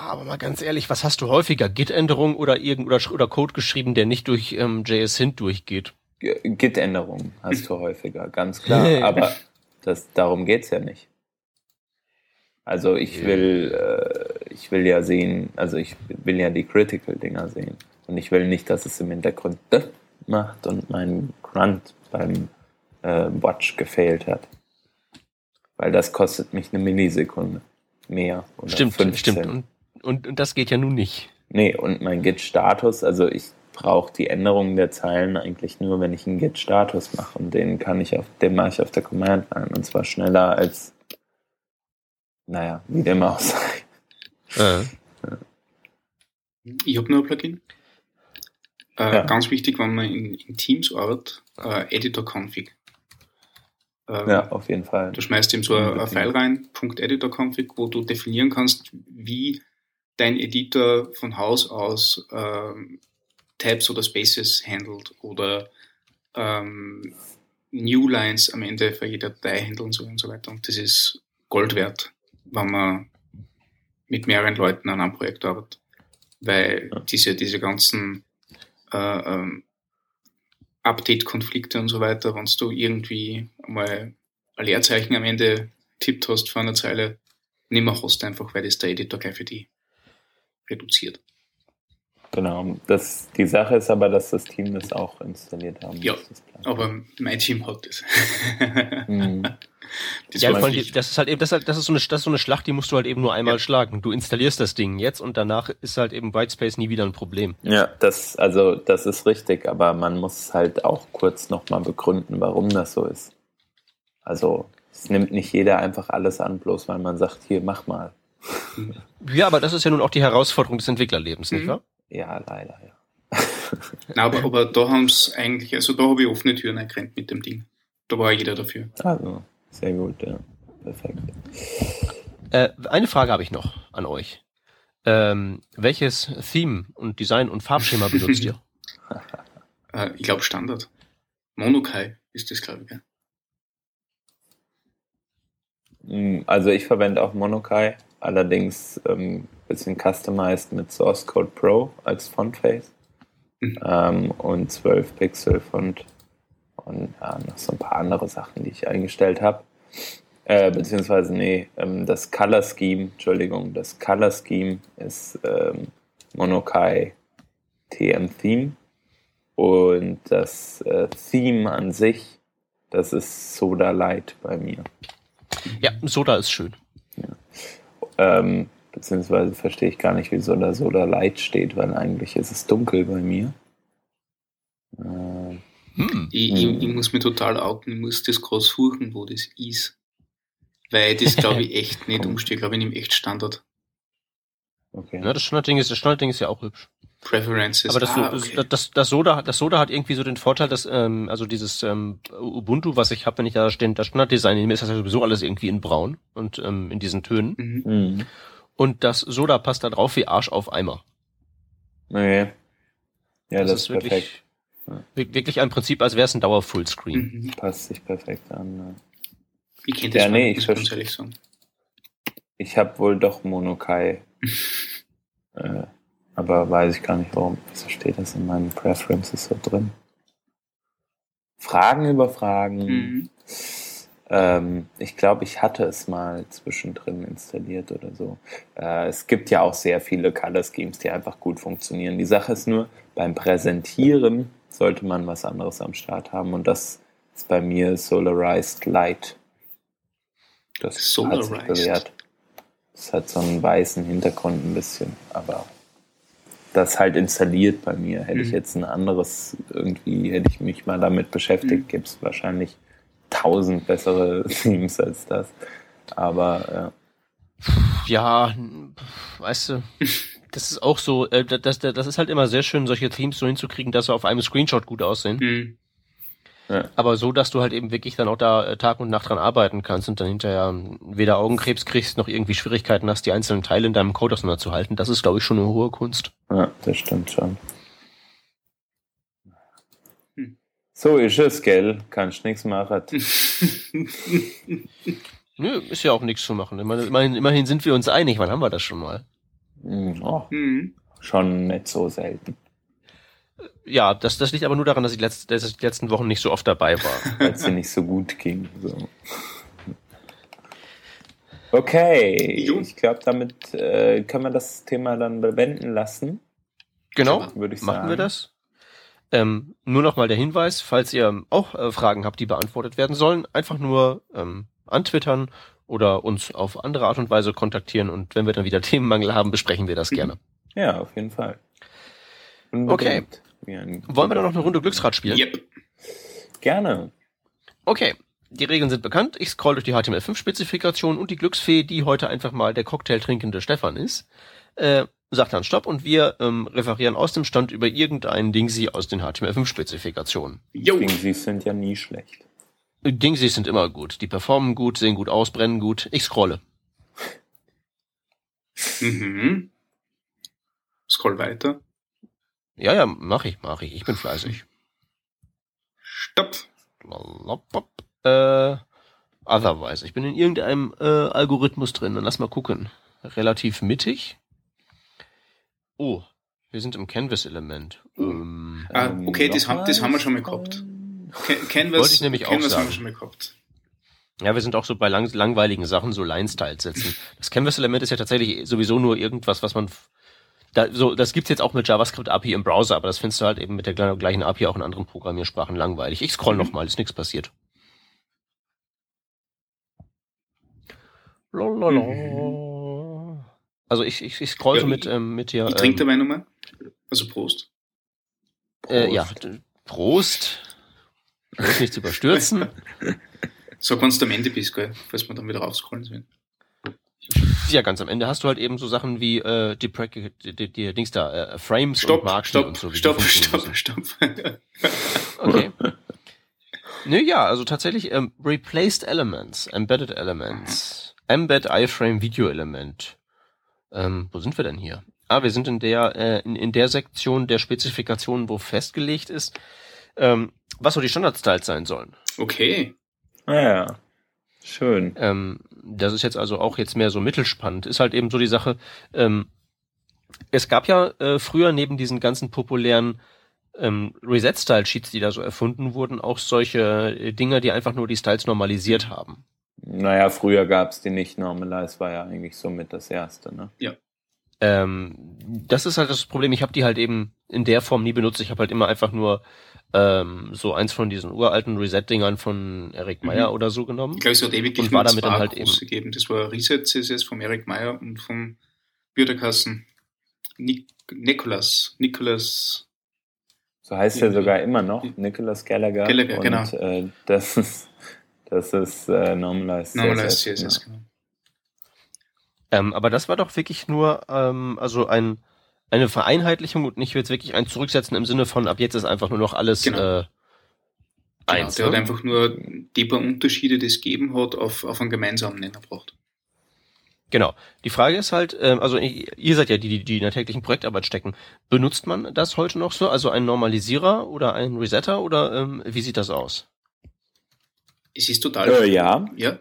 [0.00, 1.68] aber mal ganz ehrlich, was hast du häufiger?
[1.68, 5.94] Git-Änderungen oder, irgend, oder, oder Code geschrieben, der nicht durch ähm, JS-Hint durchgeht?
[6.18, 8.86] Git-Änderungen hast du häufiger, ganz klar.
[9.02, 9.32] aber
[9.82, 11.08] das, darum geht's ja nicht.
[12.64, 17.76] Also ich will, äh, ich will ja sehen, also ich will ja die Critical-Dinger sehen.
[18.06, 19.58] Und ich will nicht, dass es im Hintergrund
[20.26, 22.48] macht und mein Grunt beim
[23.02, 24.46] äh, Watch gefehlt hat.
[25.76, 27.62] Weil das kostet mich eine Millisekunde
[28.08, 28.44] mehr.
[28.66, 29.16] stimmt, 15.
[29.16, 29.46] stimmt.
[29.46, 29.64] Und,
[30.02, 31.30] und, und das geht ja nun nicht.
[31.48, 36.26] Nee, und mein Git-Status, also ich brauche die Änderungen der Zeilen eigentlich nur, wenn ich
[36.26, 37.38] einen Git-Status mache.
[37.38, 39.68] Und den kann ich auf, den mache ich auf der Command-Line.
[39.74, 40.94] Und zwar schneller als,
[42.46, 43.84] naja, wie dem auch sei.
[44.56, 44.84] Äh.
[46.84, 47.60] Ich habe nur ein Plugin.
[48.98, 49.22] Äh, ja.
[49.22, 52.76] Ganz wichtig, wenn man in, in Teams arbeitet, äh, Editor-Config.
[54.08, 55.12] Ähm, ja, auf jeden Fall.
[55.12, 59.62] Du schmeißt ihm so ein, ein File rein, .editor-config, wo du definieren kannst, wie
[60.20, 63.00] dein Editor von Haus aus ähm,
[63.58, 65.70] Tabs oder Spaces handelt oder
[66.34, 67.14] ähm,
[67.70, 70.50] New Lines am Ende für jede Datei handelt und so und so weiter.
[70.50, 72.12] Und das ist Gold wert,
[72.44, 73.10] wenn man
[74.08, 75.80] mit mehreren Leuten an einem Projekt arbeitet.
[76.40, 78.24] Weil diese, diese ganzen
[78.92, 79.62] äh, ähm,
[80.82, 84.14] Update-Konflikte und so weiter, wenn du irgendwie mal
[84.56, 87.18] ein Leerzeichen am Ende tippt hast vor einer Zeile,
[87.68, 89.68] nimmer hast einfach, weil das der Editor gleich für die
[90.70, 91.20] reduziert.
[92.32, 96.14] Genau, das, die Sache ist aber, dass das Team das auch installiert haben Ja,
[96.64, 98.02] aber mein Team hat das.
[99.08, 99.42] mhm.
[100.32, 102.20] Das, ja, allem, das ist halt eben, das ist, halt, das ist so eine, das
[102.20, 103.58] ist so eine Schlacht, die musst du halt eben nur einmal ja.
[103.58, 104.02] schlagen.
[104.02, 107.56] Du installierst das Ding jetzt und danach ist halt eben Whitespace nie wieder ein Problem.
[107.62, 112.68] Ja, das, also, das ist richtig, aber man muss halt auch kurz nochmal begründen, warum
[112.68, 113.32] das so ist.
[114.22, 118.12] Also, es nimmt nicht jeder einfach alles an, bloß weil man sagt, hier, mach mal.
[119.32, 121.58] Ja, aber das ist ja nun auch die Herausforderung des Entwicklerlebens, mhm.
[121.58, 121.82] nicht wahr?
[122.08, 123.38] Ja, leider, ja.
[124.14, 127.30] Na, aber, aber da haben es eigentlich, also da habe ich offene Türen erkannt mit
[127.30, 127.66] dem Ding.
[128.08, 128.88] Da war jeder dafür.
[129.04, 130.38] Also, sehr gut, ja.
[130.82, 131.18] Perfekt.
[132.50, 134.42] Äh, eine Frage habe ich noch an euch.
[135.04, 138.60] Ähm, welches Theme und Design und Farbschema benutzt ihr?
[139.92, 140.90] äh, ich glaube Standard.
[141.56, 142.90] Monokai ist das, glaube ich.
[142.90, 143.00] Ja.
[146.06, 152.28] Hm, also ich verwende auch Monokai, allerdings ähm, bisschen customized mit Source Code Pro als
[152.28, 152.92] Fontface
[153.60, 153.78] mhm.
[153.84, 156.04] ähm, und 12 Pixel Font
[156.76, 159.62] und ja, noch so ein paar andere Sachen, die ich eingestellt habe.
[160.44, 165.88] Äh, beziehungsweise, nee, ähm, das Color Scheme, Entschuldigung, das Color Scheme ist ähm,
[166.34, 167.14] Monokai
[167.90, 168.72] TM Theme
[169.54, 172.40] und das äh, Theme an sich,
[172.90, 174.82] das ist Soda Light bei mir.
[175.80, 176.74] Ja, Soda ist schön.
[178.20, 182.66] Ähm, beziehungsweise verstehe ich gar nicht, wieso da Soda Light steht, weil eigentlich ist es
[182.66, 183.54] dunkel bei mir.
[184.98, 185.56] Äh,
[185.94, 186.28] hm.
[186.30, 189.98] Ich, ich, ich, muss mich total outen, ich muss das groß suchen, wo das ist.
[190.90, 193.64] Weil das glaube ich echt nicht umstehe, glaube ich, nehme echt Standard.
[194.92, 195.22] Okay.
[195.24, 196.90] Ja, das Standardding ist, das ist ja auch hübsch.
[197.20, 197.90] Preferences.
[197.90, 198.52] Aber das, ah, okay.
[198.56, 201.82] das, das, das, Soda, das Soda hat irgendwie so den Vorteil, dass, ähm, also dieses
[201.82, 204.96] ähm, Ubuntu, was ich habe, wenn ich da stehen, das Standarddesign nehme, ist das ja
[204.96, 207.54] sowieso alles irgendwie in braun und ähm, in diesen Tönen.
[207.56, 207.82] Mhm.
[207.84, 208.26] mhm.
[208.76, 211.04] Und das Soda passt da drauf wie Arsch auf Eimer.
[212.08, 212.46] Nee.
[213.50, 214.42] Ja, das, das ist wirklich, perfekt.
[214.86, 215.04] Ja.
[215.34, 217.42] Wirklich ein Prinzip, als wäre es ein Dauer-Fullscreen.
[217.42, 217.50] Mhm.
[217.50, 218.78] Passt sich perfekt an.
[218.78, 218.94] Ja.
[219.84, 221.34] Wie kennt ja, nee, ich ganz ehrlich sagen.
[222.56, 224.22] Ich habe wohl doch Monokai.
[225.54, 225.82] äh,
[226.40, 227.58] aber weiß ich gar nicht warum.
[227.70, 229.92] Wieso steht das in meinen Preferences so drin?
[231.58, 232.78] Fragen über Fragen.
[232.78, 233.30] Mhm.
[234.30, 238.38] Ähm, ich glaube, ich hatte es mal zwischendrin installiert oder so.
[238.76, 242.16] Äh, es gibt ja auch sehr viele Color Schemes, die einfach gut funktionieren.
[242.16, 247.00] Die Sache ist nur, beim Präsentieren sollte man was anderes am Start haben und das
[247.34, 249.36] ist bei mir Solarized Light.
[250.80, 251.52] Das Solarized.
[251.52, 252.12] hat sich bewährt.
[252.94, 255.64] Es hat so einen weißen Hintergrund ein bisschen, aber
[256.72, 258.22] das halt installiert bei mir.
[258.24, 258.54] Hätte ich Mhm.
[258.54, 261.88] jetzt ein anderes, irgendwie hätte ich mich mal damit beschäftigt, Mhm.
[261.88, 262.76] gibt es wahrscheinlich
[263.30, 265.48] tausend bessere Themes als das.
[266.16, 266.92] Aber
[268.06, 268.54] Ja,
[269.38, 269.82] weißt du,
[270.50, 273.38] das ist auch so, äh, das, das, das ist halt immer sehr schön, solche Themes
[273.38, 275.36] so hinzukriegen, dass sie auf einem Screenshot gut aussehen.
[275.40, 275.76] Mhm.
[276.96, 279.38] Aber so, dass du halt eben wirklich dann auch da äh, Tag und Nacht dran
[279.38, 283.62] arbeiten kannst und dann hinterher ähm, weder Augenkrebs kriegst, noch irgendwie Schwierigkeiten hast, die einzelnen
[283.62, 284.94] Teile in deinem Code auseinanderzuhalten.
[284.96, 286.32] Das ist, glaube ich, schon eine hohe Kunst.
[286.50, 287.56] ja, das stimmt schon.
[290.36, 290.56] Hm.
[290.92, 291.98] So ist es, gell?
[292.10, 293.02] Kannst nichts machen.
[295.56, 296.78] Nö, ist ja auch nichts zu machen.
[296.78, 298.38] Immerhin, immerhin, sind wir uns einig.
[298.38, 299.24] Wann haben wir das schon mal?
[299.82, 300.94] Hm, Oh, Mhm.
[301.20, 302.56] schon nicht so selten.
[303.84, 306.26] Ja, das, das liegt aber nur daran, dass ich, letzt, dass ich die letzten Wochen
[306.28, 307.10] nicht so oft dabei war.
[307.38, 308.68] weil es dir nicht so gut ging.
[308.82, 309.08] So.
[311.72, 312.80] Okay, Jo.
[312.80, 316.40] ich glaube, damit äh, können wir das Thema dann bewenden lassen,
[317.14, 318.08] Genau, würde ich machen sagen.
[318.08, 318.52] wir das.
[319.32, 323.14] Ähm, nur noch mal der Hinweis, falls ihr auch äh, Fragen habt, die beantwortet werden
[323.14, 325.50] sollen, einfach nur ähm, antwittern
[325.86, 329.50] oder uns auf andere Art und Weise kontaktieren und wenn wir dann wieder Themenmangel haben,
[329.52, 330.16] besprechen wir das Mhm.
[330.16, 330.38] gerne.
[330.74, 331.58] Ja, auf jeden Fall.
[332.72, 333.42] Unbedingt.
[333.44, 335.38] Wie ein- Wollen wir dann noch eine Runde Glücksrad spielen?
[335.38, 335.62] Yep.
[336.60, 337.12] Gerne.
[337.84, 338.14] Okay.
[338.52, 339.36] Die Regeln sind bekannt.
[339.38, 343.60] Ich scroll durch die HTML5-Spezifikation und die Glücksfee, die heute einfach mal der Cocktail trinkende
[343.60, 344.26] Stefan ist,
[344.74, 349.06] äh, sagt dann Stopp und wir ähm, referieren aus dem Stand über irgendein Dingsy aus
[349.06, 350.58] den HTML5-Spezifikationen.
[350.72, 350.98] Jo.
[350.98, 352.44] Dingsys sind ja nie schlecht.
[353.02, 354.20] Dingsys sind immer gut.
[354.20, 356.08] Die performen gut, sehen gut aus, brennen gut.
[356.10, 356.60] Ich scrolle.
[359.00, 359.70] Mhm.
[361.08, 361.80] Scroll weiter.
[362.80, 363.94] Ja, ja, mach ich, mach ich.
[363.94, 364.64] Ich bin fleißig.
[366.02, 366.56] Stopp.
[368.22, 368.76] Äh,
[369.44, 370.04] otherwise.
[370.06, 372.14] Ich bin in irgendeinem äh, Algorithmus drin.
[372.14, 372.90] Dann lass mal gucken.
[373.22, 374.38] Relativ mittig.
[375.98, 376.22] Oh,
[376.70, 378.02] wir sind im Canvas-Element.
[378.16, 380.82] Ähm, Ah, okay, das haben- das haben wir schon mal gehabt.
[381.46, 382.88] Can Canvas, Wollte ich nämlich auch Canvas haben sagen.
[382.88, 383.56] wir schon mal gehabt.
[384.40, 387.14] ja, wir sind auch so bei lang langweiligen Sachen, so Line-Styles setzen.
[387.38, 389.90] Das Canvas-Element ist ja tatsächlich sowieso nur irgendwas, was man
[390.72, 393.44] da, so, das gibt's jetzt auch mit JavaScript API im Browser, aber das findest du
[393.46, 396.22] halt eben mit der gleichen- API auch in anderen Programmiersprachen langweilig.
[396.22, 396.60] Ich scroll Mhm.
[396.62, 397.50] noch mal, ist nichts passiert.
[402.10, 403.44] Lalalala.
[403.88, 405.66] Also ich, ich, ich scroll Ja, so mit, ich- ähm, mit dir.
[405.68, 406.46] Ich trinke ähm, dabei nochmal.
[407.10, 407.70] Also Prost.
[408.88, 409.60] äh, ja, Prost.
[409.84, 410.76] Prost.
[411.80, 412.68] Nichts überstürzen.
[413.80, 414.92] Sag, wenn du am Ende bist, gell?
[415.08, 416.26] Falls wir dann wieder raufscrollen sollen.
[417.68, 420.72] Ja, ganz am Ende hast du halt eben so Sachen wie äh, die, die, die,
[420.72, 422.90] die Dings da, äh, Frames und Stopp, Marken stopp, und so.
[422.92, 423.74] stopp, stopp, müssen.
[423.74, 423.98] stopp.
[425.38, 425.70] Okay.
[427.06, 433.16] Nö, ja, also tatsächlich ähm, Replaced Elements, Embedded Elements, Embed iFrame Video Element.
[433.90, 435.02] Ähm, wo sind wir denn hier?
[435.28, 439.58] Ah, wir sind in der äh, in, in der Sektion der Spezifikationen, wo festgelegt ist,
[440.16, 442.14] ähm, was so die Standard-Styles sein sollen.
[442.36, 442.94] Okay.
[443.46, 443.86] Ah, ja.
[444.62, 445.14] Schön.
[445.16, 447.86] Ähm, das ist jetzt also auch jetzt mehr so mittelspannend.
[447.86, 448.76] Ist halt eben so die Sache.
[449.12, 449.46] Ähm,
[450.50, 453.20] es gab ja äh, früher neben diesen ganzen populären
[453.78, 458.16] ähm, Reset-Style-Sheets, die da so erfunden wurden, auch solche äh, Dinger, die einfach nur die
[458.16, 459.44] Styles normalisiert haben.
[459.82, 461.38] Naja, früher gab's die nicht.
[461.38, 463.70] Normalize war ja eigentlich somit das erste, ne?
[464.60, 465.14] Ähm,
[465.66, 466.52] das ist halt das Problem.
[466.52, 468.40] Ich habe die halt eben in der Form nie benutzt.
[468.40, 469.42] Ich habe halt immer einfach nur
[469.92, 473.54] ähm, so eins von diesen uralten Reset-Dingern von Eric Meyer Mhm.
[473.54, 474.14] oder so genommen.
[474.14, 476.12] Ich glaube, es hat ewig Und war damit dann halt eben- gegeben.
[476.12, 478.56] Das war Reset CSS vom Eric Meyer und vom
[479.14, 479.86] Bürderkassen
[480.58, 481.96] Nik Nicholas.
[481.98, 482.86] Nicholas.
[483.82, 484.34] So heißt er Ja.
[484.34, 486.04] sogar immer noch, Nicholas Gallagher.
[486.04, 486.62] Gallagher, und, genau.
[486.76, 487.88] Äh, das ist,
[488.44, 490.92] das ist äh, Normalized Normalized CSS, CSS, ja.
[490.92, 491.04] genau.
[492.70, 495.38] Ähm, aber das war doch wirklich nur ähm, also ein
[495.92, 499.28] eine Vereinheitlichung und nicht jetzt wirklich ein Zurücksetzen im Sinne von ab jetzt ist einfach
[499.28, 500.20] nur noch alles Genau.
[500.20, 500.24] äh,
[501.46, 501.74] Genau, eins.
[501.74, 501.98] der hat ne?
[501.98, 502.56] einfach nur
[502.96, 506.14] die paar Unterschiede, die es gegeben hat, auf, auf einen gemeinsamen Nenner gebracht.
[507.30, 507.54] Genau.
[507.84, 510.32] Die Frage ist halt, ähm, also ihr ihr seid ja die, die, die in der
[510.32, 511.34] täglichen Projektarbeit stecken.
[511.68, 513.08] Benutzt man das heute noch so?
[513.08, 516.68] Also ein Normalisierer oder ein Resetter oder ähm, wie sieht das aus?
[518.14, 518.68] Es ist total.
[518.68, 519.58] Äh, ja, Ja,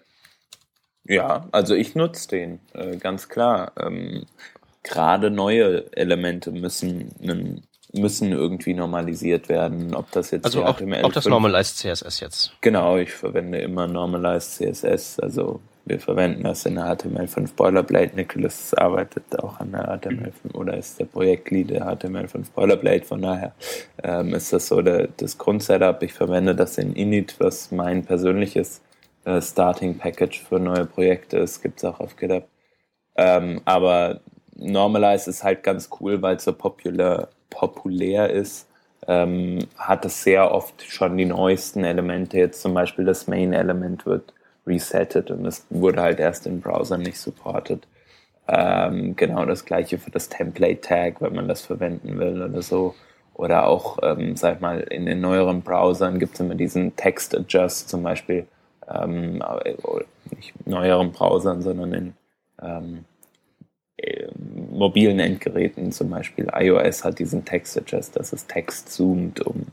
[1.10, 3.74] ja, also ich nutze den, äh, ganz klar.
[3.82, 4.26] Ähm,
[4.84, 7.12] Gerade neue Elemente müssen,
[7.92, 9.96] müssen irgendwie normalisiert werden.
[9.96, 12.54] Ob das jetzt Also auch, HTML5 auch das Normalized CSS jetzt.
[12.62, 15.20] Genau, ich verwende immer Normalized CSS.
[15.20, 18.16] Also wir verwenden das in der HTML5 Boilerplate.
[18.16, 23.06] Nicholas arbeitet auch an der HTML5 oder ist der Projektlead der HTML5 Boilerplate.
[23.06, 23.54] Von daher
[24.04, 26.04] ähm, ist das so der, das Grundsetup.
[26.04, 28.82] Ich verwende das in Init, was mein persönliches
[29.30, 31.62] äh, Starting Package für neue Projekte ist.
[31.62, 32.48] Gibt es auch auf GitHub.
[33.16, 34.22] Ähm, aber
[34.56, 38.68] Normalize ist halt ganz cool, weil es so populär, populär ist.
[39.08, 42.38] Ähm, hat es sehr oft schon die neuesten Elemente.
[42.38, 44.34] Jetzt zum Beispiel das Main-Element wird
[44.68, 47.88] resettet und es wurde halt erst in Browsern nicht supported.
[48.48, 52.96] Ähm, genau das gleiche für das Template-Tag, wenn man das verwenden will oder so.
[53.34, 58.04] Oder auch, ähm, sag mal, in den neueren Browsern gibt es immer diesen Text-Adjust zum
[58.04, 58.48] Beispiel.
[58.92, 59.44] Ähm,
[60.36, 62.14] nicht neueren Browsern, sondern in
[62.62, 63.06] ähm,
[63.98, 64.28] äh,
[64.72, 69.68] mobilen Endgeräten, zum Beispiel iOS hat diesen Text-Adjust, dass es Text zoomt, um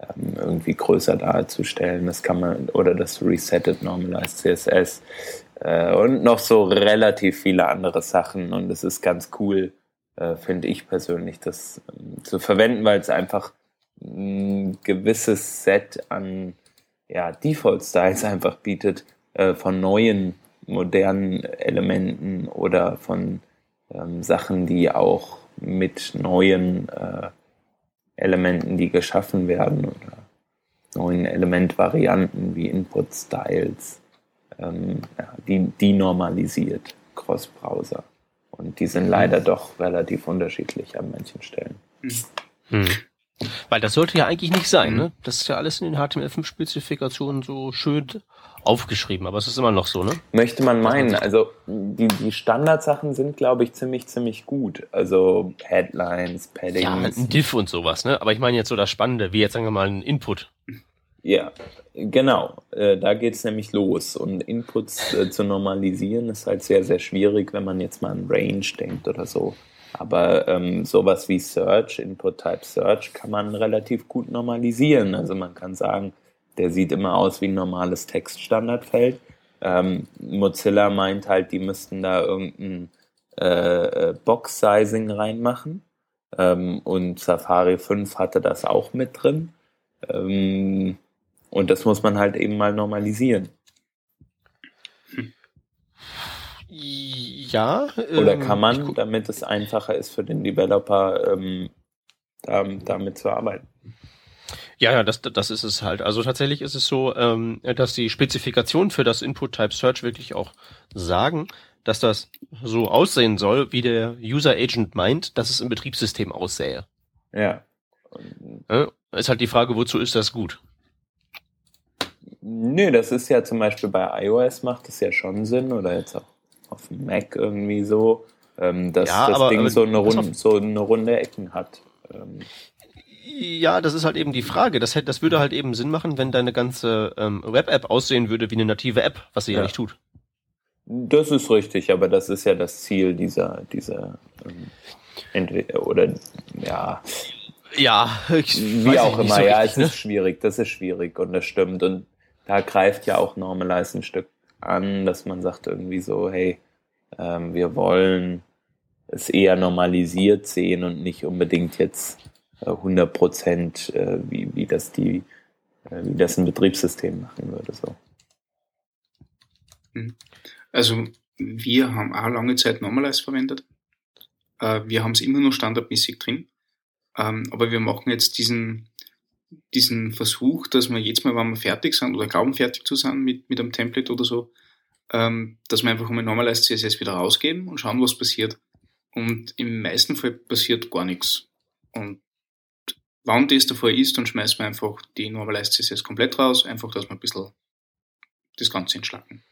[0.00, 2.06] ähm, irgendwie größer darzustellen.
[2.06, 5.02] Das kann man, oder das Resetted Normalized CSS
[5.60, 8.52] äh, und noch so relativ viele andere Sachen.
[8.52, 9.72] Und es ist ganz cool,
[10.16, 13.52] äh, finde ich persönlich, das ähm, zu verwenden, weil es einfach
[14.02, 16.54] ein gewisses Set an
[17.08, 19.04] ja, Default-Styles einfach bietet
[19.34, 20.34] äh, von neuen,
[20.66, 23.40] modernen Elementen oder von
[23.90, 27.28] ähm, Sachen, die auch mit neuen äh,
[28.16, 30.18] Elementen, die geschaffen werden oder
[30.94, 34.00] neuen Elementvarianten wie Input-Styles,
[34.58, 38.04] ähm, ja, die, die normalisiert Cross-Browser.
[38.50, 39.10] Und die sind mhm.
[39.10, 41.76] leider doch relativ unterschiedlich an manchen Stellen.
[42.70, 42.86] Hm.
[43.68, 45.12] Weil das sollte ja eigentlich nicht sein, ne?
[45.22, 48.06] Das ist ja alles in den HTML5-Spezifikationen so schön
[48.62, 50.12] aufgeschrieben, aber es ist immer noch so, ne?
[50.32, 51.14] Möchte man meinen.
[51.14, 54.86] Also die, die Standardsachen sind, glaube ich, ziemlich, ziemlich gut.
[54.90, 56.82] Also Headlines, Paddings.
[56.82, 58.20] Ja, ein Diff und sowas, ne?
[58.20, 60.50] Aber ich meine jetzt so das Spannende, wie jetzt sagen wir mal ein Input.
[61.22, 61.50] Ja,
[61.94, 62.62] genau.
[62.70, 64.16] Äh, da geht's nämlich los.
[64.16, 68.26] Und Inputs äh, zu normalisieren ist halt sehr, sehr schwierig, wenn man jetzt mal an
[68.28, 69.54] Range denkt oder so.
[69.98, 75.14] Aber ähm, sowas wie Search, Input-Type Search, kann man relativ gut normalisieren.
[75.14, 76.12] Also man kann sagen,
[76.58, 79.20] der sieht immer aus wie ein normales Textstandardfeld.
[79.60, 82.90] Ähm, Mozilla meint halt, die müssten da irgendein
[83.40, 85.82] äh, äh, Box-Sizing reinmachen.
[86.36, 89.54] Ähm, und Safari 5 hatte das auch mit drin.
[90.08, 90.98] Ähm,
[91.50, 93.48] und das muss man halt eben mal normalisieren.
[97.52, 97.88] Ja.
[98.16, 101.70] Oder ähm, kann man, damit es einfacher ist für den Developer, ähm,
[102.42, 103.68] damit zu arbeiten?
[104.78, 106.02] Ja, ja, das, das ist es halt.
[106.02, 110.52] Also tatsächlich ist es so, ähm, dass die Spezifikationen für das Input-Type-Search wirklich auch
[110.94, 111.48] sagen,
[111.82, 112.30] dass das
[112.62, 116.86] so aussehen soll, wie der User-Agent meint, dass es im Betriebssystem aussähe.
[117.32, 117.64] Ja.
[118.68, 118.88] ja.
[119.12, 120.60] Ist halt die Frage, wozu ist das gut?
[122.40, 126.14] Nö, das ist ja zum Beispiel bei iOS macht es ja schon Sinn oder jetzt
[126.14, 126.35] auch
[126.70, 128.24] auf dem Mac irgendwie so,
[128.58, 131.80] ähm, dass ja, das aber, Ding aber, so, eine runde, so eine runde Ecken hat.
[132.12, 132.40] Ähm,
[133.38, 134.78] ja, das ist halt eben die Frage.
[134.80, 138.50] Das, hätte, das würde halt eben Sinn machen, wenn deine ganze ähm, Web-App aussehen würde
[138.50, 139.58] wie eine native App, was sie ja.
[139.58, 139.64] ja.
[139.64, 139.98] nicht tut.
[140.86, 144.68] Das ist richtig, aber das ist ja das Ziel dieser, dieser ähm,
[145.32, 146.14] entweder oder
[146.60, 147.02] ja.
[147.76, 149.84] Ja, wie auch immer, so ja, richtig, es ne?
[149.84, 151.82] ist schwierig, das ist schwierig und das stimmt.
[151.82, 152.06] Und
[152.46, 154.28] da greift ja auch Normalize ein Stück
[154.60, 156.58] an, dass man sagt irgendwie so, hey,
[157.18, 158.42] ähm, wir wollen
[159.08, 162.18] es eher normalisiert sehen und nicht unbedingt jetzt
[162.60, 165.22] 100 Prozent, äh, wie, wie das die,
[165.90, 167.72] äh, wie das ein Betriebssystem machen würde.
[167.72, 167.94] So.
[169.94, 170.14] Hm.
[170.72, 171.06] Also
[171.38, 173.64] wir haben auch lange Zeit Normalize verwendet.
[174.58, 176.48] Äh, wir haben es immer nur standardmäßig drin.
[177.16, 178.88] Ähm, aber wir machen jetzt diesen,
[179.74, 183.18] diesen Versuch, dass wir jetzt mal, wenn wir fertig sind oder glauben fertig zu sein
[183.18, 184.52] mit, mit einem Template oder so,
[185.12, 188.58] ähm, dass wir einfach mal Normalized CSS wieder rausgeben und schauen, was passiert.
[189.14, 191.48] Und im meisten Fall passiert gar nichts.
[191.92, 192.20] Und
[193.26, 196.92] Wann das der Fall ist, dann schmeißen wir einfach die Normalized CSS komplett raus, einfach,
[196.92, 197.50] dass wir ein bisschen
[198.56, 199.42] das Ganze entschlacken.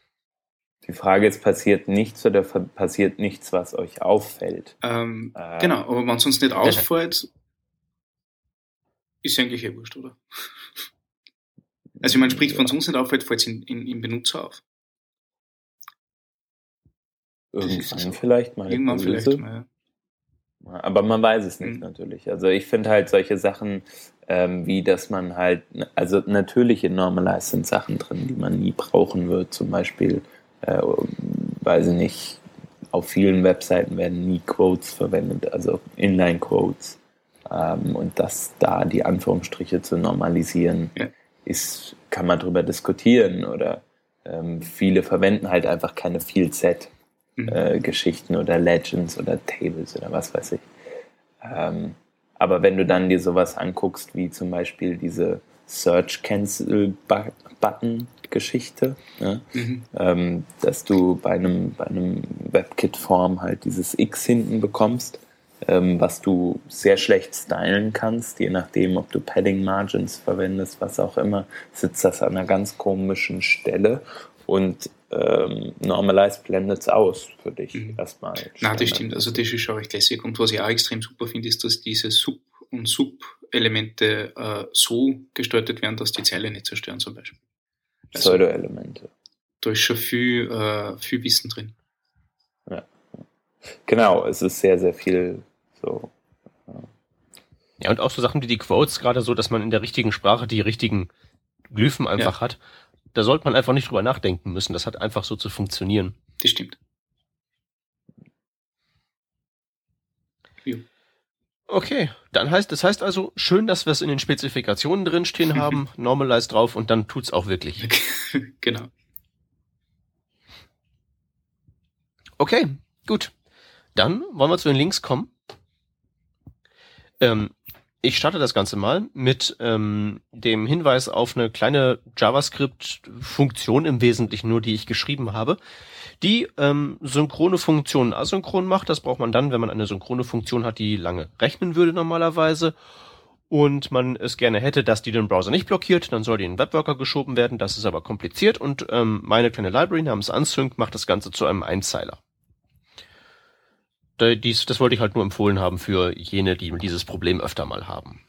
[0.87, 4.77] Die Frage ist, passiert nichts oder passiert nichts, was euch auffällt?
[4.81, 7.27] Ähm, äh, genau, aber wenn es uns nicht auffällt,
[9.25, 10.15] ist eigentlich eh wurscht, oder?
[12.01, 14.63] Also ich meine, sprich, wenn es uns nicht auffällt, fällt es im Benutzer auf.
[17.51, 18.71] Irgendwann vielleicht mal.
[18.71, 19.65] Irgendwann vielleicht mal, ja.
[20.81, 21.79] Aber man weiß es nicht mhm.
[21.79, 22.29] natürlich.
[22.29, 23.83] Also ich finde halt solche Sachen,
[24.27, 25.63] ähm, wie dass man halt,
[25.93, 29.53] also natürlich in Normalize sind Sachen drin, die man nie brauchen wird.
[29.53, 30.21] Zum Beispiel,
[30.61, 30.81] äh,
[31.61, 32.39] weiß ich nicht,
[32.91, 36.97] auf vielen Webseiten werden nie Quotes verwendet, also Inline-Quotes.
[37.51, 41.07] Ähm, und das da die Anführungsstriche zu normalisieren, ja.
[41.45, 43.45] ist, kann man darüber diskutieren.
[43.45, 43.81] Oder
[44.25, 46.89] ähm, viele verwenden halt einfach keine Field-Set
[47.35, 47.49] mhm.
[47.49, 50.61] äh, Geschichten oder Legends oder Tables oder was weiß ich.
[51.43, 51.95] Ähm,
[52.37, 56.93] aber wenn du dann dir sowas anguckst, wie zum Beispiel diese Search Cancel
[57.61, 59.39] Button Geschichte, ja?
[59.53, 59.83] Mhm.
[59.97, 65.19] ähm, dass du bei einem, bei einem WebKit-Form halt dieses X hinten bekommst,
[65.67, 70.99] ähm, was du sehr schlecht stylen kannst, je nachdem, ob du Padding Margins verwendest, was
[70.99, 74.01] auch immer, sitzt das an einer ganz komischen Stelle
[74.45, 77.95] und ähm, Normalize blendet es aus für dich Mhm.
[77.97, 78.33] erstmal.
[78.59, 79.13] Na, das stimmt.
[79.13, 80.23] Also das ist schon recht lässig.
[80.23, 82.39] Und was ich auch extrem super finde, ist, dass diese Sub-
[82.71, 87.39] und Sub-Elemente äh, so gestaltet werden, dass die Zeile nicht zerstören zum Beispiel.
[88.13, 89.09] Also, Pseudo-Elemente.
[89.61, 91.73] da ist schon viel, äh, viel Wissen drin.
[93.87, 95.41] Genau, es ist sehr, sehr viel
[95.85, 96.11] so.
[97.79, 100.11] Ja, und auch so Sachen wie die Quotes, gerade so, dass man in der richtigen
[100.11, 101.09] Sprache die richtigen
[101.73, 102.57] Glyphen einfach hat.
[103.13, 104.73] Da sollte man einfach nicht drüber nachdenken müssen.
[104.73, 106.15] Das hat einfach so zu funktionieren.
[106.41, 106.77] Das stimmt.
[111.67, 115.89] Okay, dann heißt, das heißt also, schön, dass wir es in den Spezifikationen drinstehen haben,
[115.97, 117.87] normalize drauf und dann tut's auch wirklich.
[118.61, 118.87] genau.
[122.37, 122.67] Okay,
[123.07, 123.31] gut.
[123.95, 125.31] Dann wollen wir zu den Links kommen.
[127.19, 127.51] Ähm,
[128.05, 134.47] ich starte das Ganze mal mit ähm, dem Hinweis auf eine kleine JavaScript-Funktion im Wesentlichen
[134.47, 135.57] nur, die ich geschrieben habe,
[136.21, 138.89] die ähm, synchrone Funktionen asynchron macht.
[138.89, 142.75] Das braucht man dann, wenn man eine synchrone Funktion hat, die lange rechnen würde normalerweise.
[143.47, 146.53] Und man es gerne hätte, dass die den Browser nicht blockiert, dann soll die in
[146.53, 147.57] den Webworker geschoben werden.
[147.57, 151.45] Das ist aber kompliziert und ähm, meine kleine Library namens Unsync macht das Ganze zu
[151.45, 152.19] einem Einzeiler.
[154.19, 157.87] Dies, das wollte ich halt nur empfohlen haben für jene, die dieses Problem öfter mal
[157.87, 158.21] haben.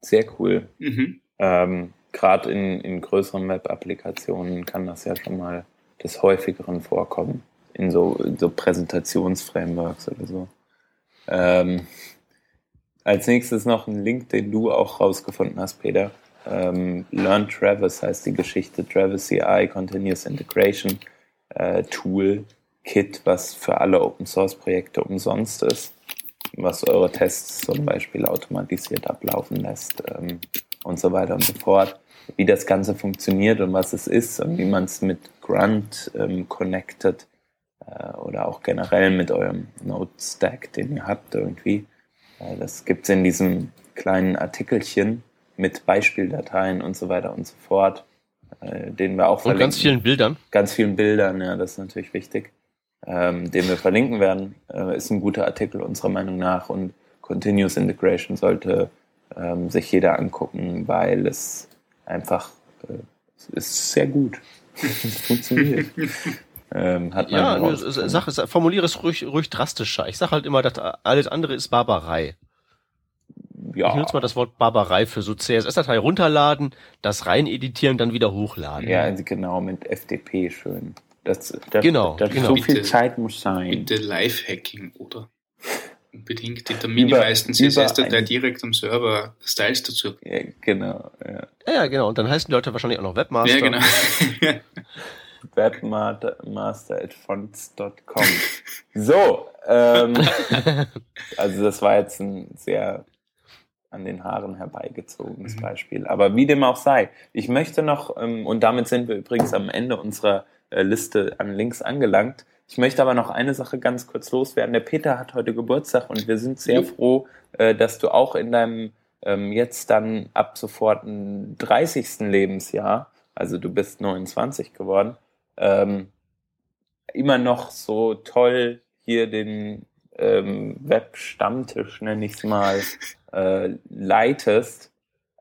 [0.00, 0.68] Sehr cool.
[0.78, 1.20] Mhm.
[1.38, 5.64] Ähm, Gerade in, in größeren Web-Applikationen kann das ja schon mal
[6.02, 7.42] des häufigeren vorkommen.
[7.72, 10.48] In so, in so Präsentationsframeworks oder so.
[11.28, 11.86] Ähm,
[13.04, 16.10] als nächstes noch ein Link, den du auch rausgefunden hast, Peter.
[16.46, 18.86] Ähm, Learn Travis heißt die Geschichte.
[18.86, 20.98] Travis CI Continuous Integration
[21.50, 22.44] äh, Tool
[22.84, 25.94] Kit, was für alle Open Source Projekte umsonst ist,
[26.56, 30.40] was eure Tests zum Beispiel automatisiert ablaufen lässt ähm,
[30.84, 31.98] und so weiter und so fort.
[32.36, 36.48] Wie das Ganze funktioniert und was es ist und wie man es mit Grunt ähm,
[36.48, 37.26] connected
[37.86, 41.86] äh, oder auch generell mit eurem Node-Stack, den ihr habt irgendwie.
[42.38, 45.22] Äh, das gibt's in diesem kleinen Artikelchen
[45.56, 48.04] mit Beispieldateien und so weiter und so fort,
[48.60, 50.36] äh, den wir auch Und ganz vielen Bildern.
[50.50, 52.52] ganz vielen Bildern, ja, das ist natürlich wichtig,
[53.06, 57.76] ähm, den wir verlinken werden, äh, ist ein guter Artikel unserer Meinung nach und Continuous
[57.76, 58.90] Integration sollte
[59.36, 61.68] ähm, sich jeder angucken, weil es
[62.04, 62.50] einfach
[62.88, 62.94] äh,
[63.36, 64.38] es ist sehr gut.
[64.74, 65.86] es funktioniert.
[66.74, 68.08] ähm, hat man Ja, rausgefunden.
[68.08, 70.08] sag, sag, formuliere es ruhig, ruhig drastischer.
[70.08, 72.36] Ich sag halt immer, dass alles andere ist Barbarei.
[73.74, 78.12] ja, Ich nutze mal das Wort Barbarei für so CSS-Datei runterladen, das rein editieren, dann
[78.12, 78.88] wieder hochladen.
[78.88, 80.94] ja, also genau, mit FDP schön.
[81.24, 82.48] Das, das, Genau, das genau.
[82.48, 83.70] So viel Bitte- Zeit muss sein.
[83.70, 85.28] Bitte Live-Hacking, oder?
[86.12, 90.14] Unbedingt in der mini Über- meisten über CSS-Datei ein- direkt am Server Styles dazu.
[90.22, 91.46] Ja, genau, ja.
[91.66, 92.08] Ja, ja, genau.
[92.08, 93.58] Und dann heißen die Leute wahrscheinlich auch noch Webmaster.
[93.58, 93.78] Ja, genau.
[95.54, 98.24] webmaster.fonts.com.
[98.94, 100.14] So, ähm,
[101.36, 103.04] also das war jetzt ein sehr
[103.90, 105.60] an den Haaren herbeigezogenes Mhm.
[105.60, 106.06] Beispiel.
[106.06, 109.68] Aber wie dem auch sei, ich möchte noch, ähm, und damit sind wir übrigens am
[109.68, 110.46] Ende unserer
[110.80, 114.72] Liste an Links angelangt, ich möchte aber noch eine Sache ganz kurz loswerden.
[114.72, 117.26] Der Peter hat heute Geburtstag und wir sind sehr froh,
[117.58, 118.92] äh, dass du auch in deinem
[119.22, 122.20] ähm, jetzt dann ab sofort ein 30.
[122.20, 125.18] Lebensjahr, also du bist 29 geworden,
[125.58, 126.08] ähm,
[127.12, 129.84] immer noch so toll hier den
[130.16, 132.80] ähm, Web-Stammtisch, nenne ich es mal,
[133.32, 134.90] äh, leitest,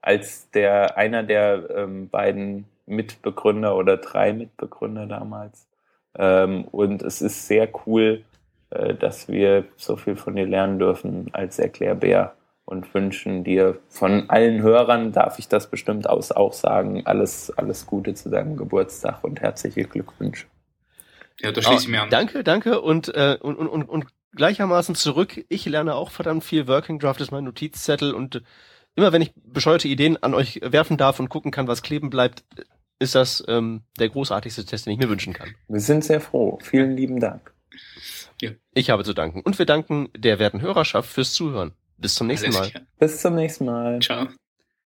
[0.02, 5.68] als der einer der ähm, beiden Mitbegründer oder drei Mitbegründer damals.
[6.16, 8.24] Ähm, und es ist sehr cool,
[8.72, 12.36] äh, dass wir so viel von dir lernen dürfen als Erklärbär
[12.66, 17.86] und wünschen dir von allen Hörern, darf ich das bestimmt aus auch sagen, alles, alles
[17.88, 20.48] Gute zu deinem Geburtstag und herzliche Glückwünsche.
[21.40, 22.10] ja, da schließe ich mich Ah, an.
[22.10, 25.46] Danke, danke und, äh, und, und, und, und gleichermaßen zurück.
[25.50, 26.68] Ich lerne auch verdammt viel.
[26.68, 28.42] Working Draft ist mein Notizzettel und
[28.96, 32.44] immer wenn ich bescheuerte Ideen an euch werfen darf und gucken kann, was kleben bleibt,
[33.02, 35.56] ist das ähm, der großartigste Test, den ich mir wünschen kann.
[35.68, 36.60] Wir sind sehr froh.
[36.62, 37.52] Vielen lieben Dank.
[38.74, 39.42] Ich habe zu danken.
[39.42, 41.74] Und wir danken der werten Hörerschaft fürs Zuhören.
[41.98, 42.72] Bis zum nächsten Mal.
[42.98, 44.00] Bis zum nächsten Mal.
[44.00, 44.28] Ciao.